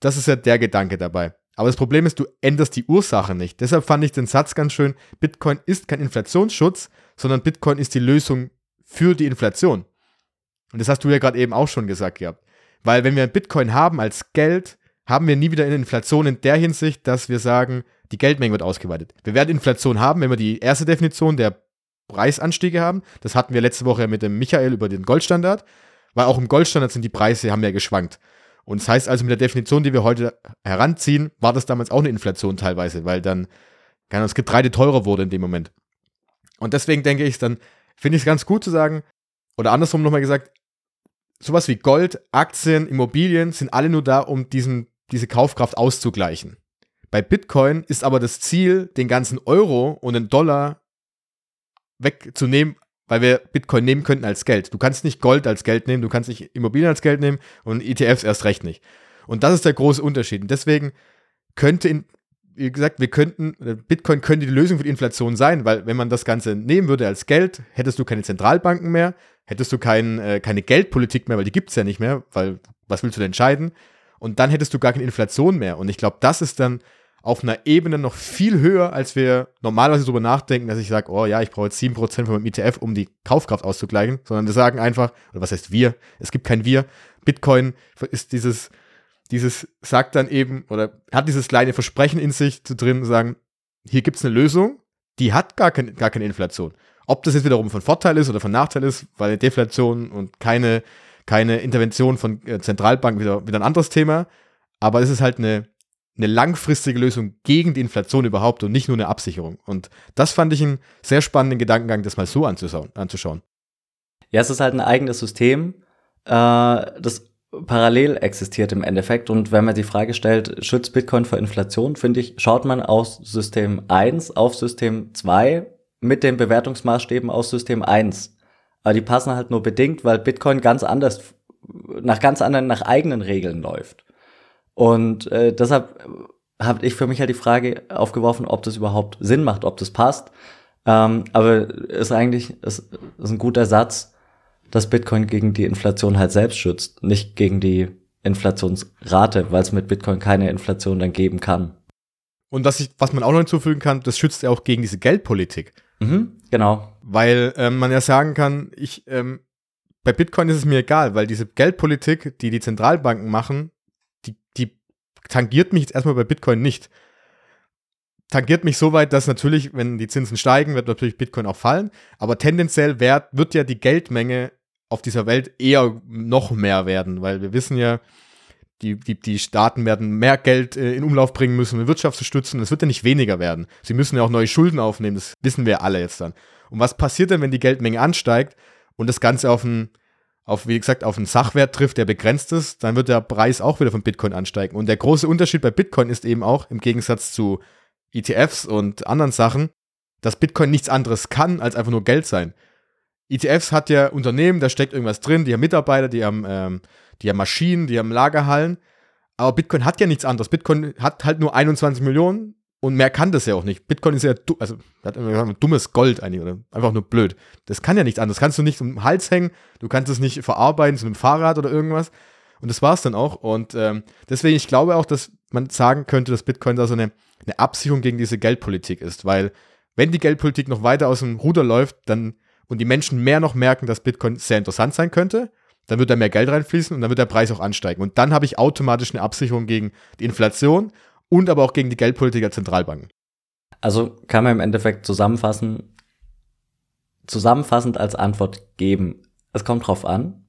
[0.00, 1.34] Das ist ja der Gedanke dabei.
[1.56, 3.60] Aber das Problem ist, du änderst die Ursache nicht.
[3.60, 8.00] Deshalb fand ich den Satz ganz schön, Bitcoin ist kein Inflationsschutz, sondern Bitcoin ist die
[8.00, 8.50] Lösung
[8.84, 9.84] für die Inflation.
[10.72, 12.42] Und das hast du ja gerade eben auch schon gesagt gehabt.
[12.82, 16.56] Weil wenn wir Bitcoin haben als Geld, haben wir nie wieder eine Inflation in der
[16.56, 19.14] Hinsicht, dass wir sagen, die Geldmenge wird ausgeweitet.
[19.24, 21.62] Wir werden Inflation haben, wenn wir die erste Definition der
[22.08, 23.02] Preisanstiege haben.
[23.22, 25.64] Das hatten wir letzte Woche mit dem Michael über den Goldstandard,
[26.14, 28.20] weil auch im Goldstandard sind die Preise, haben ja geschwankt.
[28.64, 31.98] Und das heißt also, mit der Definition, die wir heute heranziehen, war das damals auch
[31.98, 33.48] eine Inflation teilweise, weil dann
[34.08, 35.72] keine das Getreide teurer wurde in dem Moment.
[36.58, 37.56] Und deswegen denke ich, dann
[37.96, 39.02] finde ich es ganz gut zu sagen,
[39.56, 40.50] oder andersrum nochmal gesagt,
[41.40, 46.56] sowas wie Gold, Aktien, Immobilien sind alle nur da, um diesen, diese Kaufkraft auszugleichen.
[47.12, 50.82] Bei Bitcoin ist aber das Ziel, den ganzen Euro und den Dollar
[51.98, 52.74] wegzunehmen
[53.12, 54.72] weil wir Bitcoin nehmen könnten als Geld.
[54.72, 57.82] Du kannst nicht Gold als Geld nehmen, du kannst nicht Immobilien als Geld nehmen und
[57.82, 58.82] ETFs erst recht nicht.
[59.26, 60.40] Und das ist der große Unterschied.
[60.40, 60.92] Und deswegen
[61.54, 62.06] könnte, in,
[62.54, 63.54] wie gesagt, wir könnten,
[63.86, 67.06] Bitcoin könnte die Lösung für die Inflation sein, weil wenn man das Ganze nehmen würde
[67.06, 71.44] als Geld, hättest du keine Zentralbanken mehr, hättest du kein, äh, keine Geldpolitik mehr, weil
[71.44, 73.72] die gibt es ja nicht mehr, weil was willst du denn entscheiden?
[74.20, 75.76] Und dann hättest du gar keine Inflation mehr.
[75.76, 76.80] Und ich glaube, das ist dann
[77.22, 81.24] auf einer Ebene noch viel höher, als wir normalerweise darüber nachdenken, dass ich sage, oh
[81.24, 84.80] ja, ich brauche jetzt 7% von meinem ETF, um die Kaufkraft auszugleichen, sondern wir sagen
[84.80, 85.94] einfach, oder was heißt wir?
[86.18, 86.84] Es gibt kein wir.
[87.24, 87.74] Bitcoin
[88.10, 88.70] ist dieses,
[89.30, 93.36] dieses, sagt dann eben, oder hat dieses kleine Versprechen in sich zu drin, sagen,
[93.88, 94.80] hier gibt es eine Lösung,
[95.20, 96.74] die hat gar, kein, gar keine Inflation.
[97.06, 100.82] Ob das jetzt wiederum von Vorteil ist oder von Nachteil ist, weil Deflation und keine,
[101.26, 104.26] keine Intervention von äh, Zentralbanken wieder, wieder ein anderes Thema.
[104.80, 105.68] Aber es ist halt eine,
[106.16, 109.58] eine langfristige Lösung gegen die Inflation überhaupt und nicht nur eine Absicherung.
[109.64, 113.42] Und das fand ich einen sehr spannenden Gedankengang, das mal so anzuschauen.
[114.30, 115.74] Ja, es ist halt ein eigenes System,
[116.24, 117.24] äh, das
[117.66, 119.30] parallel existiert im Endeffekt.
[119.30, 123.18] Und wenn man die Frage stellt, schützt Bitcoin vor Inflation, finde ich, schaut man aus
[123.18, 125.66] System 1 auf System 2
[126.00, 128.36] mit den Bewertungsmaßstäben aus System 1.
[128.82, 131.34] Aber die passen halt nur bedingt, weil Bitcoin ganz anders,
[132.02, 134.04] nach ganz anderen, nach eigenen Regeln läuft.
[134.74, 136.08] Und äh, deshalb
[136.60, 139.90] habe ich für mich halt die Frage aufgeworfen, ob das überhaupt Sinn macht, ob das
[139.90, 140.30] passt.
[140.86, 144.14] Ähm, aber ist eigentlich ist, ist ein guter Satz,
[144.70, 147.88] dass Bitcoin gegen die Inflation halt selbst schützt, nicht gegen die
[148.22, 151.76] Inflationsrate, weil es mit Bitcoin keine Inflation dann geben kann.
[152.48, 154.98] Und was, ich, was man auch noch hinzufügen kann, das schützt ja auch gegen diese
[154.98, 155.72] Geldpolitik.
[156.00, 156.92] Mhm, genau.
[157.02, 159.40] Weil ähm, man ja sagen kann, ich, ähm,
[160.04, 163.71] bei Bitcoin ist es mir egal, weil diese Geldpolitik, die die Zentralbanken machen,
[165.28, 166.90] tangiert mich jetzt erstmal bei Bitcoin nicht.
[168.30, 171.90] Tangiert mich so weit, dass natürlich, wenn die Zinsen steigen, wird natürlich Bitcoin auch fallen.
[172.18, 174.52] Aber tendenziell wird, wird ja die Geldmenge
[174.88, 178.00] auf dieser Welt eher noch mehr werden, weil wir wissen ja,
[178.82, 182.18] die, die, die Staaten werden mehr Geld äh, in Umlauf bringen müssen, um die Wirtschaft
[182.18, 182.60] zu stützen.
[182.60, 183.66] Es wird ja nicht weniger werden.
[183.82, 186.34] Sie müssen ja auch neue Schulden aufnehmen, das wissen wir alle jetzt dann.
[186.70, 188.56] Und was passiert denn, wenn die Geldmenge ansteigt
[188.96, 189.90] und das Ganze auf ein,
[190.44, 193.80] auf, wie gesagt, auf einen Sachwert trifft, der begrenzt ist, dann wird der Preis auch
[193.80, 194.76] wieder von Bitcoin ansteigen.
[194.76, 197.60] Und der große Unterschied bei Bitcoin ist eben auch, im Gegensatz zu
[198.12, 199.70] ETFs und anderen Sachen,
[200.20, 202.54] dass Bitcoin nichts anderes kann, als einfach nur Geld sein.
[203.28, 206.82] ETFs hat ja Unternehmen, da steckt irgendwas drin, die haben Mitarbeiter, die haben, ähm,
[207.22, 208.78] die haben Maschinen, die haben Lagerhallen.
[209.36, 210.48] Aber Bitcoin hat ja nichts anderes.
[210.48, 213.86] Bitcoin hat halt nur 21 Millionen und mehr kann das ja auch nicht.
[213.86, 215.16] Bitcoin ist ja, also hat
[215.60, 217.36] dummes Gold eigentlich, oder einfach nur blöd.
[217.66, 218.38] Das kann ja nichts anderes.
[218.38, 221.14] Das kannst du nicht um den Hals hängen, du kannst es nicht verarbeiten zu einem
[221.14, 222.10] Fahrrad oder irgendwas.
[222.60, 223.36] Und das war es dann auch.
[223.36, 227.12] Und ähm, deswegen, ich glaube auch, dass man sagen könnte, dass Bitcoin da so eine,
[227.46, 229.24] eine Absicherung gegen diese Geldpolitik ist.
[229.24, 229.52] Weil,
[229.94, 232.34] wenn die Geldpolitik noch weiter aus dem Ruder läuft, dann
[232.66, 235.52] und die Menschen mehr noch merken, dass Bitcoin sehr interessant sein könnte,
[235.86, 238.02] dann wird da mehr Geld reinfließen und dann wird der Preis auch ansteigen.
[238.02, 240.90] Und dann habe ich automatisch eine Absicherung gegen die Inflation
[241.32, 243.08] und aber auch gegen die Geldpolitik der Zentralbanken.
[243.80, 245.96] Also kann man im Endeffekt zusammenfassen,
[247.26, 249.22] zusammenfassend als Antwort geben,
[249.54, 250.44] es kommt drauf an.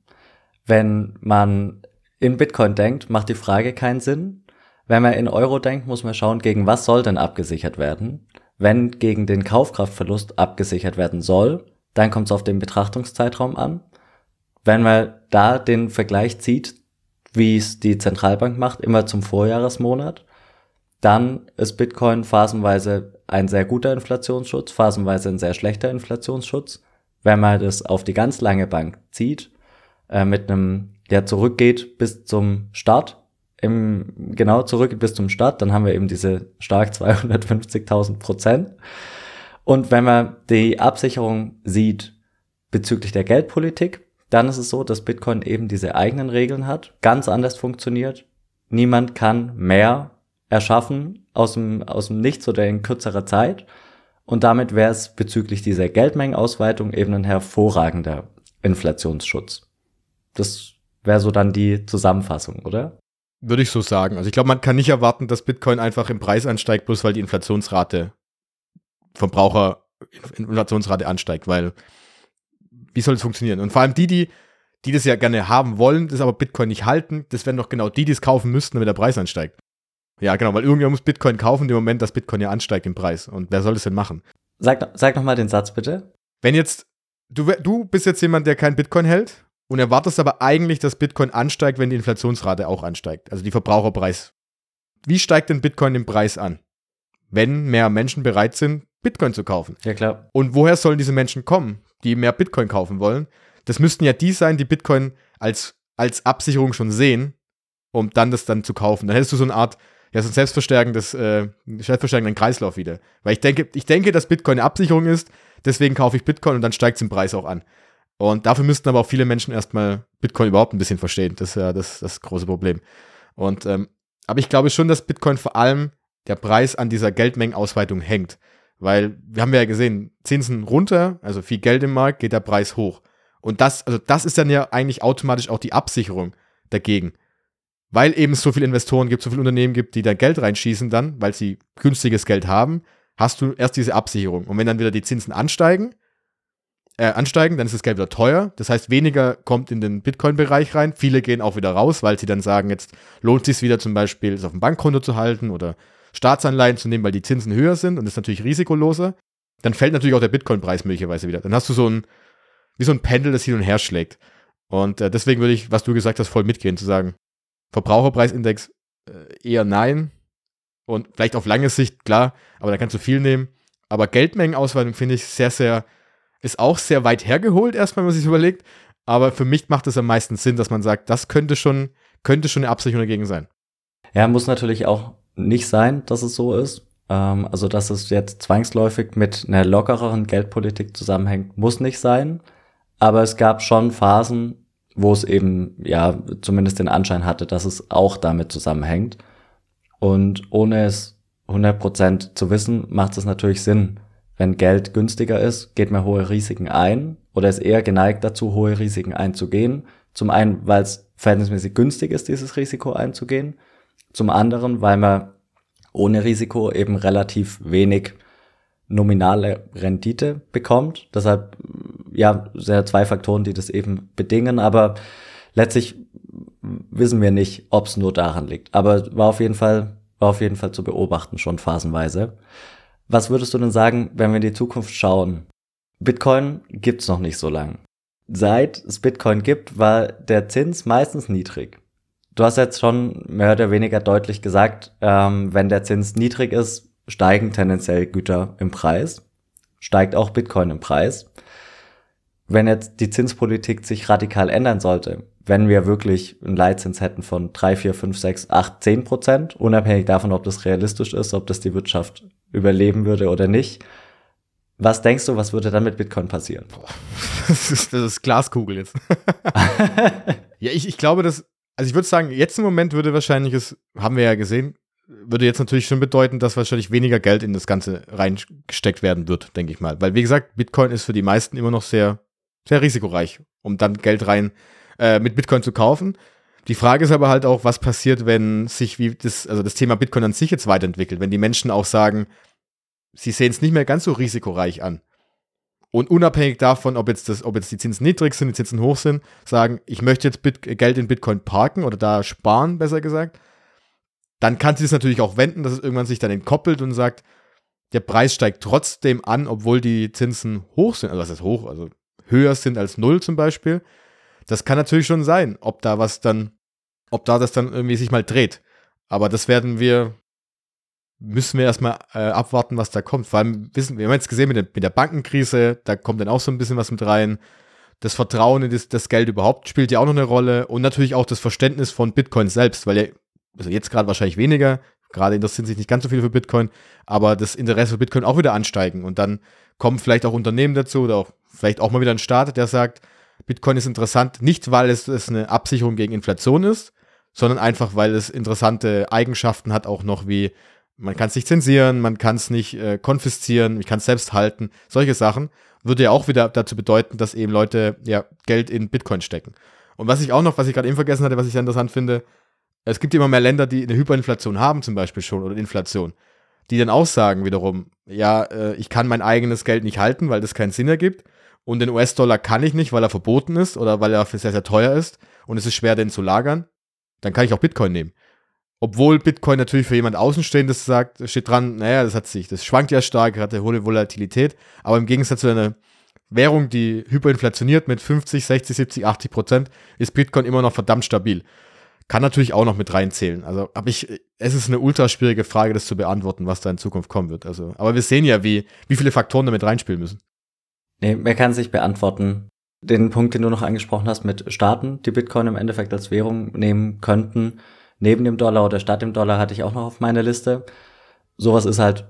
[0.65, 1.83] Wenn man
[2.19, 4.43] in Bitcoin denkt, macht die Frage keinen Sinn.
[4.85, 8.27] Wenn man in Euro denkt, muss man schauen, gegen was soll denn abgesichert werden.
[8.57, 13.85] Wenn gegen den Kaufkraftverlust abgesichert werden soll, dann kommt es auf den Betrachtungszeitraum an.
[14.65, 16.75] Wenn man da den Vergleich zieht,
[17.31, 20.25] wie es die Zentralbank macht, immer zum Vorjahresmonat,
[21.03, 26.81] dann ist Bitcoin phasenweise ein sehr guter Inflationsschutz, phasenweise ein sehr schlechter Inflationsschutz.
[27.23, 29.51] Wenn man das auf die ganz lange Bank zieht,
[30.09, 33.21] äh, mit einem, der zurückgeht bis zum Start,
[33.61, 38.71] im, genau zurück bis zum Start, dann haben wir eben diese stark 250.000 Prozent.
[39.65, 42.13] Und wenn man die Absicherung sieht
[42.71, 47.27] bezüglich der Geldpolitik, dann ist es so, dass Bitcoin eben diese eigenen Regeln hat, ganz
[47.27, 48.25] anders funktioniert.
[48.69, 50.12] Niemand kann mehr
[50.53, 53.65] erschaffen aus dem, aus dem Nichts oder in kürzerer Zeit.
[54.25, 58.29] Und damit wäre es bezüglich dieser Geldmengenausweitung eben ein hervorragender
[58.61, 59.67] Inflationsschutz.
[60.35, 60.73] Das
[61.03, 62.99] wäre so dann die Zusammenfassung, oder?
[63.41, 64.15] Würde ich so sagen.
[64.15, 67.13] Also ich glaube, man kann nicht erwarten, dass Bitcoin einfach im Preis ansteigt, bloß weil
[67.13, 68.13] die Inflationsrate
[69.15, 69.83] Verbraucher
[70.37, 71.73] Inflationsrate ansteigt, weil
[72.93, 73.59] wie soll es funktionieren?
[73.59, 74.29] Und vor allem die, die,
[74.85, 77.89] die das ja gerne haben wollen, das aber Bitcoin nicht halten, das wären doch genau
[77.89, 79.62] die, die es kaufen müssten, damit der Preis ansteigt.
[80.23, 83.27] Ja, genau, weil irgendwer muss Bitcoin kaufen, im Moment, dass Bitcoin ja ansteigt im Preis.
[83.27, 84.23] Und wer soll das denn machen?
[84.57, 86.13] Sag, sag noch mal den Satz bitte.
[86.41, 86.85] Wenn jetzt,
[87.29, 91.31] du, du bist jetzt jemand, der kein Bitcoin hält und erwartest aber eigentlich, dass Bitcoin
[91.31, 94.31] ansteigt, wenn die Inflationsrate auch ansteigt, also die Verbraucherpreis.
[95.05, 96.59] Wie steigt denn Bitcoin den Preis an?
[97.29, 99.75] Wenn mehr Menschen bereit sind, Bitcoin zu kaufen.
[99.83, 100.29] Ja, klar.
[100.31, 103.27] Und woher sollen diese Menschen kommen, die mehr Bitcoin kaufen wollen?
[103.65, 107.33] Das müssten ja die sein, die Bitcoin als, als Absicherung schon sehen,
[107.91, 109.07] um dann das dann zu kaufen.
[109.07, 109.77] Dann hättest du so eine Art,
[110.13, 112.99] ja, so ein selbstverstärkendes, äh, selbstverstärkenden Kreislauf wieder.
[113.23, 115.29] Weil ich denke, ich denke, dass Bitcoin eine Absicherung ist,
[115.65, 117.63] deswegen kaufe ich Bitcoin und dann steigt es im Preis auch an.
[118.17, 121.35] Und dafür müssten aber auch viele Menschen erstmal Bitcoin überhaupt ein bisschen verstehen.
[121.35, 122.79] Das ist ja das, das große Problem.
[123.35, 123.89] Und, ähm,
[124.27, 125.91] aber ich glaube schon, dass Bitcoin vor allem
[126.27, 128.37] der Preis an dieser Geldmengenausweitung hängt.
[128.79, 132.77] Weil wir haben ja gesehen, Zinsen runter, also viel Geld im Markt, geht der Preis
[132.77, 133.01] hoch.
[133.41, 136.35] Und das, also das ist dann ja eigentlich automatisch auch die Absicherung
[136.69, 137.13] dagegen.
[137.93, 141.21] Weil eben so viele Investoren gibt, so viele Unternehmen gibt, die da Geld reinschießen dann,
[141.21, 142.81] weil sie günstiges Geld haben,
[143.17, 144.45] hast du erst diese Absicherung.
[144.45, 145.93] Und wenn dann wieder die Zinsen ansteigen,
[146.97, 148.51] äh, ansteigen, dann ist das Geld wieder teuer.
[148.55, 150.93] Das heißt, weniger kommt in den Bitcoin-Bereich rein.
[150.95, 153.93] Viele gehen auch wieder raus, weil sie dann sagen, jetzt lohnt es sich wieder zum
[153.93, 155.75] Beispiel, es auf dem Bankkonto zu halten oder
[156.13, 159.15] Staatsanleihen zu nehmen, weil die Zinsen höher sind und ist natürlich risikoloser,
[159.61, 161.41] dann fällt natürlich auch der Bitcoin-Preis möglicherweise wieder.
[161.41, 162.07] Dann hast du so ein,
[162.79, 164.17] wie so ein Pendel, das hin und her schlägt.
[164.67, 167.13] Und äh, deswegen würde ich, was du gesagt hast, voll mitgehen, zu sagen,
[167.73, 168.71] Verbraucherpreisindex
[169.09, 170.11] äh, eher nein.
[170.85, 173.47] Und vielleicht auf lange Sicht, klar, aber da kannst du viel nehmen.
[173.89, 175.85] Aber Geldmengenausweitung finde ich sehr, sehr,
[176.41, 178.63] ist auch sehr weit hergeholt, erstmal, wenn man sich überlegt.
[179.05, 181.89] Aber für mich macht es am meisten Sinn, dass man sagt, das könnte schon,
[182.23, 183.47] könnte schon eine Absicherung dagegen sein.
[184.13, 186.85] Ja, muss natürlich auch nicht sein, dass es so ist.
[187.09, 192.41] Ähm, also, dass es jetzt zwangsläufig mit einer lockereren Geldpolitik zusammenhängt, muss nicht sein.
[192.99, 194.62] Aber es gab schon Phasen,
[194.95, 199.17] wo es eben, ja, zumindest den Anschein hatte, dass es auch damit zusammenhängt.
[199.99, 203.99] Und ohne es 100% zu wissen, macht es natürlich Sinn.
[204.37, 208.79] Wenn Geld günstiger ist, geht man hohe Risiken ein oder ist eher geneigt dazu, hohe
[208.79, 209.83] Risiken einzugehen.
[210.13, 213.55] Zum einen, weil es verhältnismäßig günstig ist, dieses Risiko einzugehen.
[214.11, 215.29] Zum anderen, weil man
[215.91, 218.13] ohne Risiko eben relativ wenig
[218.87, 221.09] nominale Rendite bekommt.
[221.13, 221.57] Deshalb
[222.13, 224.95] ja, sehr zwei Faktoren, die das eben bedingen, aber
[225.53, 225.95] letztlich
[226.61, 228.73] wissen wir nicht, ob es nur daran liegt.
[228.73, 232.37] Aber war auf jeden Fall, war auf jeden Fall zu beobachten, schon phasenweise.
[233.07, 235.45] Was würdest du denn sagen, wenn wir in die Zukunft schauen?
[235.99, 237.79] Bitcoin gibt's noch nicht so lang.
[238.27, 241.79] Seit es Bitcoin gibt, war der Zins meistens niedrig.
[242.35, 246.89] Du hast jetzt schon mehr oder weniger deutlich gesagt, ähm, wenn der Zins niedrig ist,
[247.07, 249.21] steigen tendenziell Güter im Preis,
[249.79, 251.29] steigt auch Bitcoin im Preis.
[252.53, 257.51] Wenn jetzt die Zinspolitik sich radikal ändern sollte, wenn wir wirklich einen Leitzins hätten von
[257.51, 261.61] 3, 4, 5, 6, 8, 10 Prozent, unabhängig davon, ob das realistisch ist, ob das
[261.61, 263.83] die Wirtschaft überleben würde oder nicht,
[264.77, 266.65] was denkst du, was würde dann mit Bitcoin passieren?
[267.47, 268.95] Das ist, das ist Glaskugel jetzt.
[270.59, 271.43] ja, ich, ich glaube, dass,
[271.75, 274.75] also ich würde sagen, jetzt im Moment würde wahrscheinlich es, haben wir ja gesehen,
[275.07, 279.57] würde jetzt natürlich schon bedeuten, dass wahrscheinlich weniger Geld in das Ganze reingesteckt werden wird,
[279.57, 279.99] denke ich mal.
[279.99, 282.19] Weil, wie gesagt, Bitcoin ist für die meisten immer noch sehr,
[282.67, 284.51] sehr risikoreich, um dann Geld rein
[284.99, 286.17] äh, mit Bitcoin zu kaufen.
[286.67, 289.95] Die Frage ist aber halt auch, was passiert, wenn sich wie das, also das Thema
[289.95, 292.27] Bitcoin an sich jetzt weiterentwickelt, wenn die Menschen auch sagen,
[293.13, 295.01] sie sehen es nicht mehr ganz so risikoreich an.
[295.91, 298.97] Und unabhängig davon, ob jetzt, das, ob jetzt die Zinsen niedrig sind, die Zinsen hoch
[298.97, 303.39] sind, sagen, ich möchte jetzt Bit Geld in Bitcoin parken oder da sparen, besser gesagt,
[304.39, 307.23] dann kann sie es natürlich auch wenden, dass es irgendwann sich dann entkoppelt und sagt,
[307.93, 311.11] der Preis steigt trotzdem an, obwohl die Zinsen hoch sind.
[311.11, 311.67] Also was ist hoch?
[311.67, 311.89] Also
[312.33, 313.81] höher sind als null zum Beispiel.
[314.47, 316.51] Das kann natürlich schon sein, ob da was dann,
[317.11, 318.61] ob da das dann irgendwie sich mal dreht.
[319.07, 320.15] Aber das werden wir,
[321.19, 323.27] müssen wir erstmal äh, abwarten, was da kommt.
[323.27, 326.27] Vor allem wissen wir, haben jetzt gesehen mit der, mit der Bankenkrise, da kommt dann
[326.27, 327.39] auch so ein bisschen was mit rein.
[327.99, 331.15] Das Vertrauen in das, das Geld überhaupt spielt ja auch noch eine Rolle und natürlich
[331.15, 333.05] auch das Verständnis von Bitcoin selbst, weil ja
[333.57, 334.79] also jetzt gerade wahrscheinlich weniger,
[335.11, 336.69] gerade interessieren sich nicht ganz so viele für Bitcoin,
[337.05, 339.39] aber das Interesse für Bitcoin auch wieder ansteigen und dann
[339.77, 343.01] kommen vielleicht auch Unternehmen dazu oder auch vielleicht auch mal wieder ein Staat, der sagt,
[343.45, 346.93] Bitcoin ist interessant, nicht weil es, es eine Absicherung gegen Inflation ist,
[347.33, 350.51] sondern einfach, weil es interessante Eigenschaften hat, auch noch wie
[350.97, 354.31] man kann es nicht zensieren, man kann es nicht äh, konfiszieren, ich kann es selbst
[354.31, 355.49] halten, solche Sachen,
[355.83, 359.53] würde ja auch wieder dazu bedeuten, dass eben Leute ja Geld in Bitcoin stecken.
[359.97, 361.91] Und was ich auch noch, was ich gerade eben vergessen hatte, was ich sehr interessant
[361.91, 362.23] finde,
[362.85, 366.13] es gibt immer mehr Länder, die eine Hyperinflation haben, zum Beispiel schon, oder Inflation,
[366.69, 370.41] die dann auch sagen wiederum, ja, äh, ich kann mein eigenes Geld nicht halten, weil
[370.41, 371.23] das keinen Sinn ergibt.
[371.65, 374.63] Und den US-Dollar kann ich nicht, weil er verboten ist oder weil er sehr, sehr
[374.63, 376.65] teuer ist und es ist schwer, den zu lagern.
[377.21, 378.13] Dann kann ich auch Bitcoin nehmen.
[378.81, 382.91] Obwohl Bitcoin natürlich für jemand Außenstehendes sagt, steht dran, naja, das hat sich, das schwankt
[382.91, 385.75] ja stark, hat eine hohe Volatilität, aber im Gegensatz zu einer
[386.29, 391.43] Währung, die hyperinflationiert mit 50, 60, 70, 80 Prozent, ist Bitcoin immer noch verdammt stabil.
[392.09, 393.45] Kann natürlich auch noch mit reinzählen.
[393.45, 396.77] Also, aber ich, es ist eine ultra schwierige Frage, das zu beantworten, was da in
[396.77, 397.45] Zukunft kommen wird.
[397.45, 400.19] Also, aber wir sehen ja, wie, wie viele Faktoren damit reinspielen müssen.
[401.03, 402.47] Nee, wer kann sich beantworten?
[402.79, 406.57] Den Punkt, den du noch angesprochen hast mit Staaten, die Bitcoin im Endeffekt als Währung
[406.57, 407.59] nehmen könnten,
[407.99, 410.65] neben dem Dollar oder statt dem Dollar hatte ich auch noch auf meiner Liste.
[411.35, 412.05] Sowas ist halt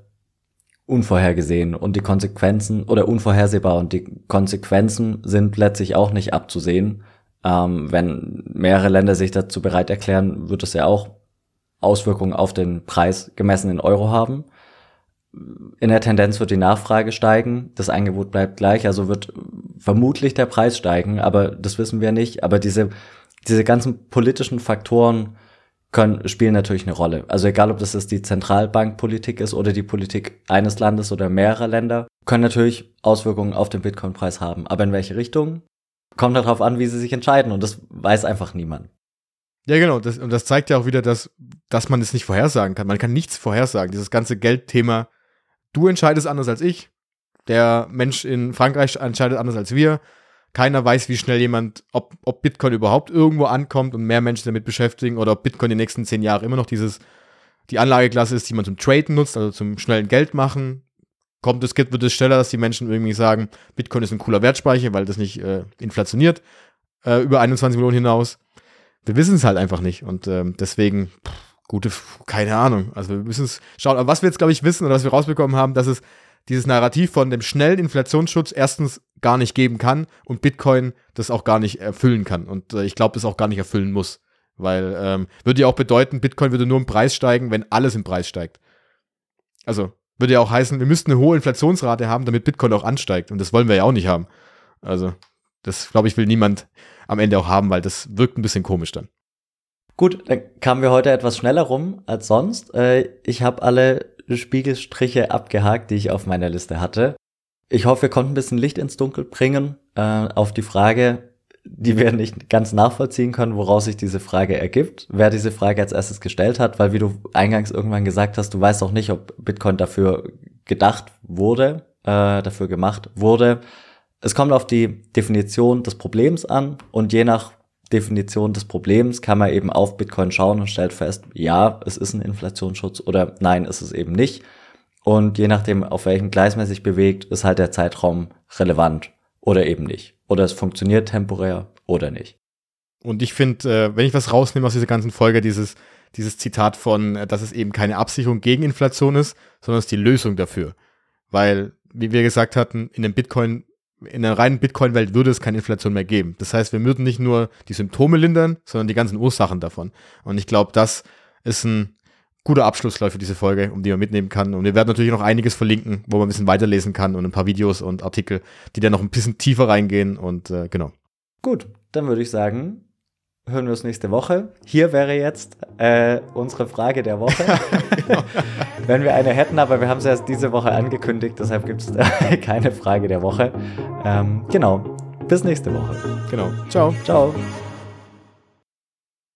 [0.86, 7.04] unvorhergesehen und die Konsequenzen oder unvorhersehbar und die Konsequenzen sind letztlich auch nicht abzusehen.
[7.44, 11.10] Ähm, wenn mehrere Länder sich dazu bereit erklären, wird es ja auch
[11.80, 14.46] Auswirkungen auf den Preis gemessen in Euro haben.
[15.80, 19.34] In der Tendenz wird die Nachfrage steigen, das Angebot bleibt gleich, also wird
[19.80, 22.44] vermutlich der Preis steigen, aber das wissen wir nicht.
[22.44, 22.90] Aber diese,
[23.48, 25.36] diese ganzen politischen Faktoren
[25.92, 27.26] können, spielen natürlich eine Rolle.
[27.28, 31.68] Also egal, ob das jetzt die Zentralbankpolitik ist oder die Politik eines Landes oder mehrerer
[31.68, 34.68] Länder, können natürlich Auswirkungen auf den Bitcoin-Preis haben.
[34.68, 35.64] Aber in welche Richtung?
[36.18, 38.90] kommt darauf an, wie sie sich entscheiden und das weiß einfach niemand.
[39.66, 40.00] Ja, genau.
[40.00, 41.32] Das, und das zeigt ja auch wieder, dass,
[41.70, 42.88] dass man es nicht vorhersagen kann.
[42.88, 43.92] Man kann nichts vorhersagen.
[43.92, 45.08] Dieses ganze Geldthema,
[45.74, 46.90] du entscheidest anders als ich.
[47.48, 50.00] Der Mensch in Frankreich entscheidet anders als wir.
[50.54, 54.66] Keiner weiß, wie schnell jemand, ob, ob Bitcoin überhaupt irgendwo ankommt und mehr Menschen damit
[54.66, 57.00] beschäftigen oder ob Bitcoin die nächsten zehn Jahre immer noch dieses,
[57.72, 60.84] die Anlageklasse ist, die man zum Traden nutzt, also zum schnellen Geld machen
[61.44, 64.94] kommt es, wird es schneller, dass die Menschen irgendwie sagen, Bitcoin ist ein cooler Wertspeicher,
[64.94, 66.42] weil das nicht äh, inflationiert
[67.06, 68.40] äh, über 21 Millionen hinaus.
[69.06, 71.92] Wir wissen es halt einfach nicht und ähm, deswegen pff, gute,
[72.26, 72.92] keine Ahnung.
[72.96, 73.98] Also wir müssen es schauen.
[73.98, 76.02] Aber was wir jetzt glaube ich wissen oder was wir rausbekommen haben, dass es
[76.50, 81.46] dieses Narrativ von dem schnellen Inflationsschutz erstens gar nicht geben kann und Bitcoin das auch
[81.46, 84.20] gar nicht erfüllen kann und äh, ich glaube, das auch gar nicht erfüllen muss.
[84.56, 88.04] Weil ähm, würde ja auch bedeuten, Bitcoin würde nur im Preis steigen, wenn alles im
[88.04, 88.60] Preis steigt.
[89.66, 93.32] Also würde ja auch heißen, wir müssten eine hohe Inflationsrate haben, damit Bitcoin auch ansteigt.
[93.32, 94.28] Und das wollen wir ja auch nicht haben.
[94.82, 95.14] Also,
[95.64, 96.68] das glaube ich, will niemand
[97.08, 99.10] am Ende auch haben, weil das wirkt ein bisschen komisch dann.
[99.96, 102.74] Gut, dann kamen wir heute etwas schneller rum als sonst.
[102.74, 107.16] Äh, ich habe alle Spiegelstriche abgehakt, die ich auf meiner Liste hatte.
[107.70, 109.78] Ich hoffe, wir konnten ein bisschen Licht ins Dunkel bringen.
[109.96, 111.30] äh, auf die Frage,
[111.66, 115.92] die wir nicht ganz nachvollziehen können, woraus sich diese Frage ergibt, wer diese Frage als
[115.92, 119.34] erstes gestellt hat, weil wie du eingangs irgendwann gesagt hast, du weißt auch nicht, ob
[119.38, 120.32] Bitcoin dafür
[120.66, 123.62] gedacht wurde, äh, dafür gemacht wurde.
[124.22, 127.54] Es kommt auf die Definition des Problems an und je nach
[127.94, 132.14] Definition des Problems kann man eben auf Bitcoin schauen und stellt fest, ja, es ist
[132.14, 134.44] ein Inflationsschutz oder nein, ist es eben nicht.
[135.04, 139.66] Und je nachdem, auf welchem Gleis man sich bewegt, ist halt der Zeitraum relevant oder
[139.66, 140.16] eben nicht.
[140.28, 142.40] Oder es funktioniert temporär oder nicht.
[143.04, 145.76] Und ich finde, äh, wenn ich was rausnehme aus dieser ganzen Folge, dieses,
[146.16, 149.92] dieses Zitat von, äh, dass es eben keine Absicherung gegen Inflation ist, sondern es ist
[149.92, 150.74] die Lösung dafür.
[151.30, 153.66] Weil, wie wir gesagt hatten, in dem Bitcoin,
[154.06, 156.36] in der reinen Bitcoin-Welt würde es keine Inflation mehr geben.
[156.40, 159.92] Das heißt, wir würden nicht nur die Symptome lindern, sondern die ganzen Ursachen davon.
[160.24, 161.04] Und ich glaube, das
[161.44, 161.96] ist ein
[162.44, 164.54] guter Abschluss, für diese Folge, um die man mitnehmen kann.
[164.54, 167.32] Und wir werden natürlich noch einiges verlinken, wo man ein bisschen weiterlesen kann und ein
[167.32, 168.42] paar Videos und Artikel,
[168.76, 170.18] die dann noch ein bisschen tiefer reingehen.
[170.18, 170.92] Und äh, genau.
[171.42, 172.86] Gut, dann würde ich sagen,
[173.50, 174.50] hören wir uns nächste Woche.
[174.66, 177.44] Hier wäre jetzt äh, unsere Frage der Woche.
[178.08, 178.24] genau.
[178.88, 181.92] Wenn wir eine hätten, aber wir haben sie erst diese Woche angekündigt, deshalb gibt es
[182.42, 183.52] keine Frage der Woche.
[184.04, 184.98] Ähm, genau.
[185.28, 185.96] Bis nächste Woche.
[186.30, 186.50] Genau.
[186.70, 186.94] Ciao.
[187.04, 187.34] Ciao.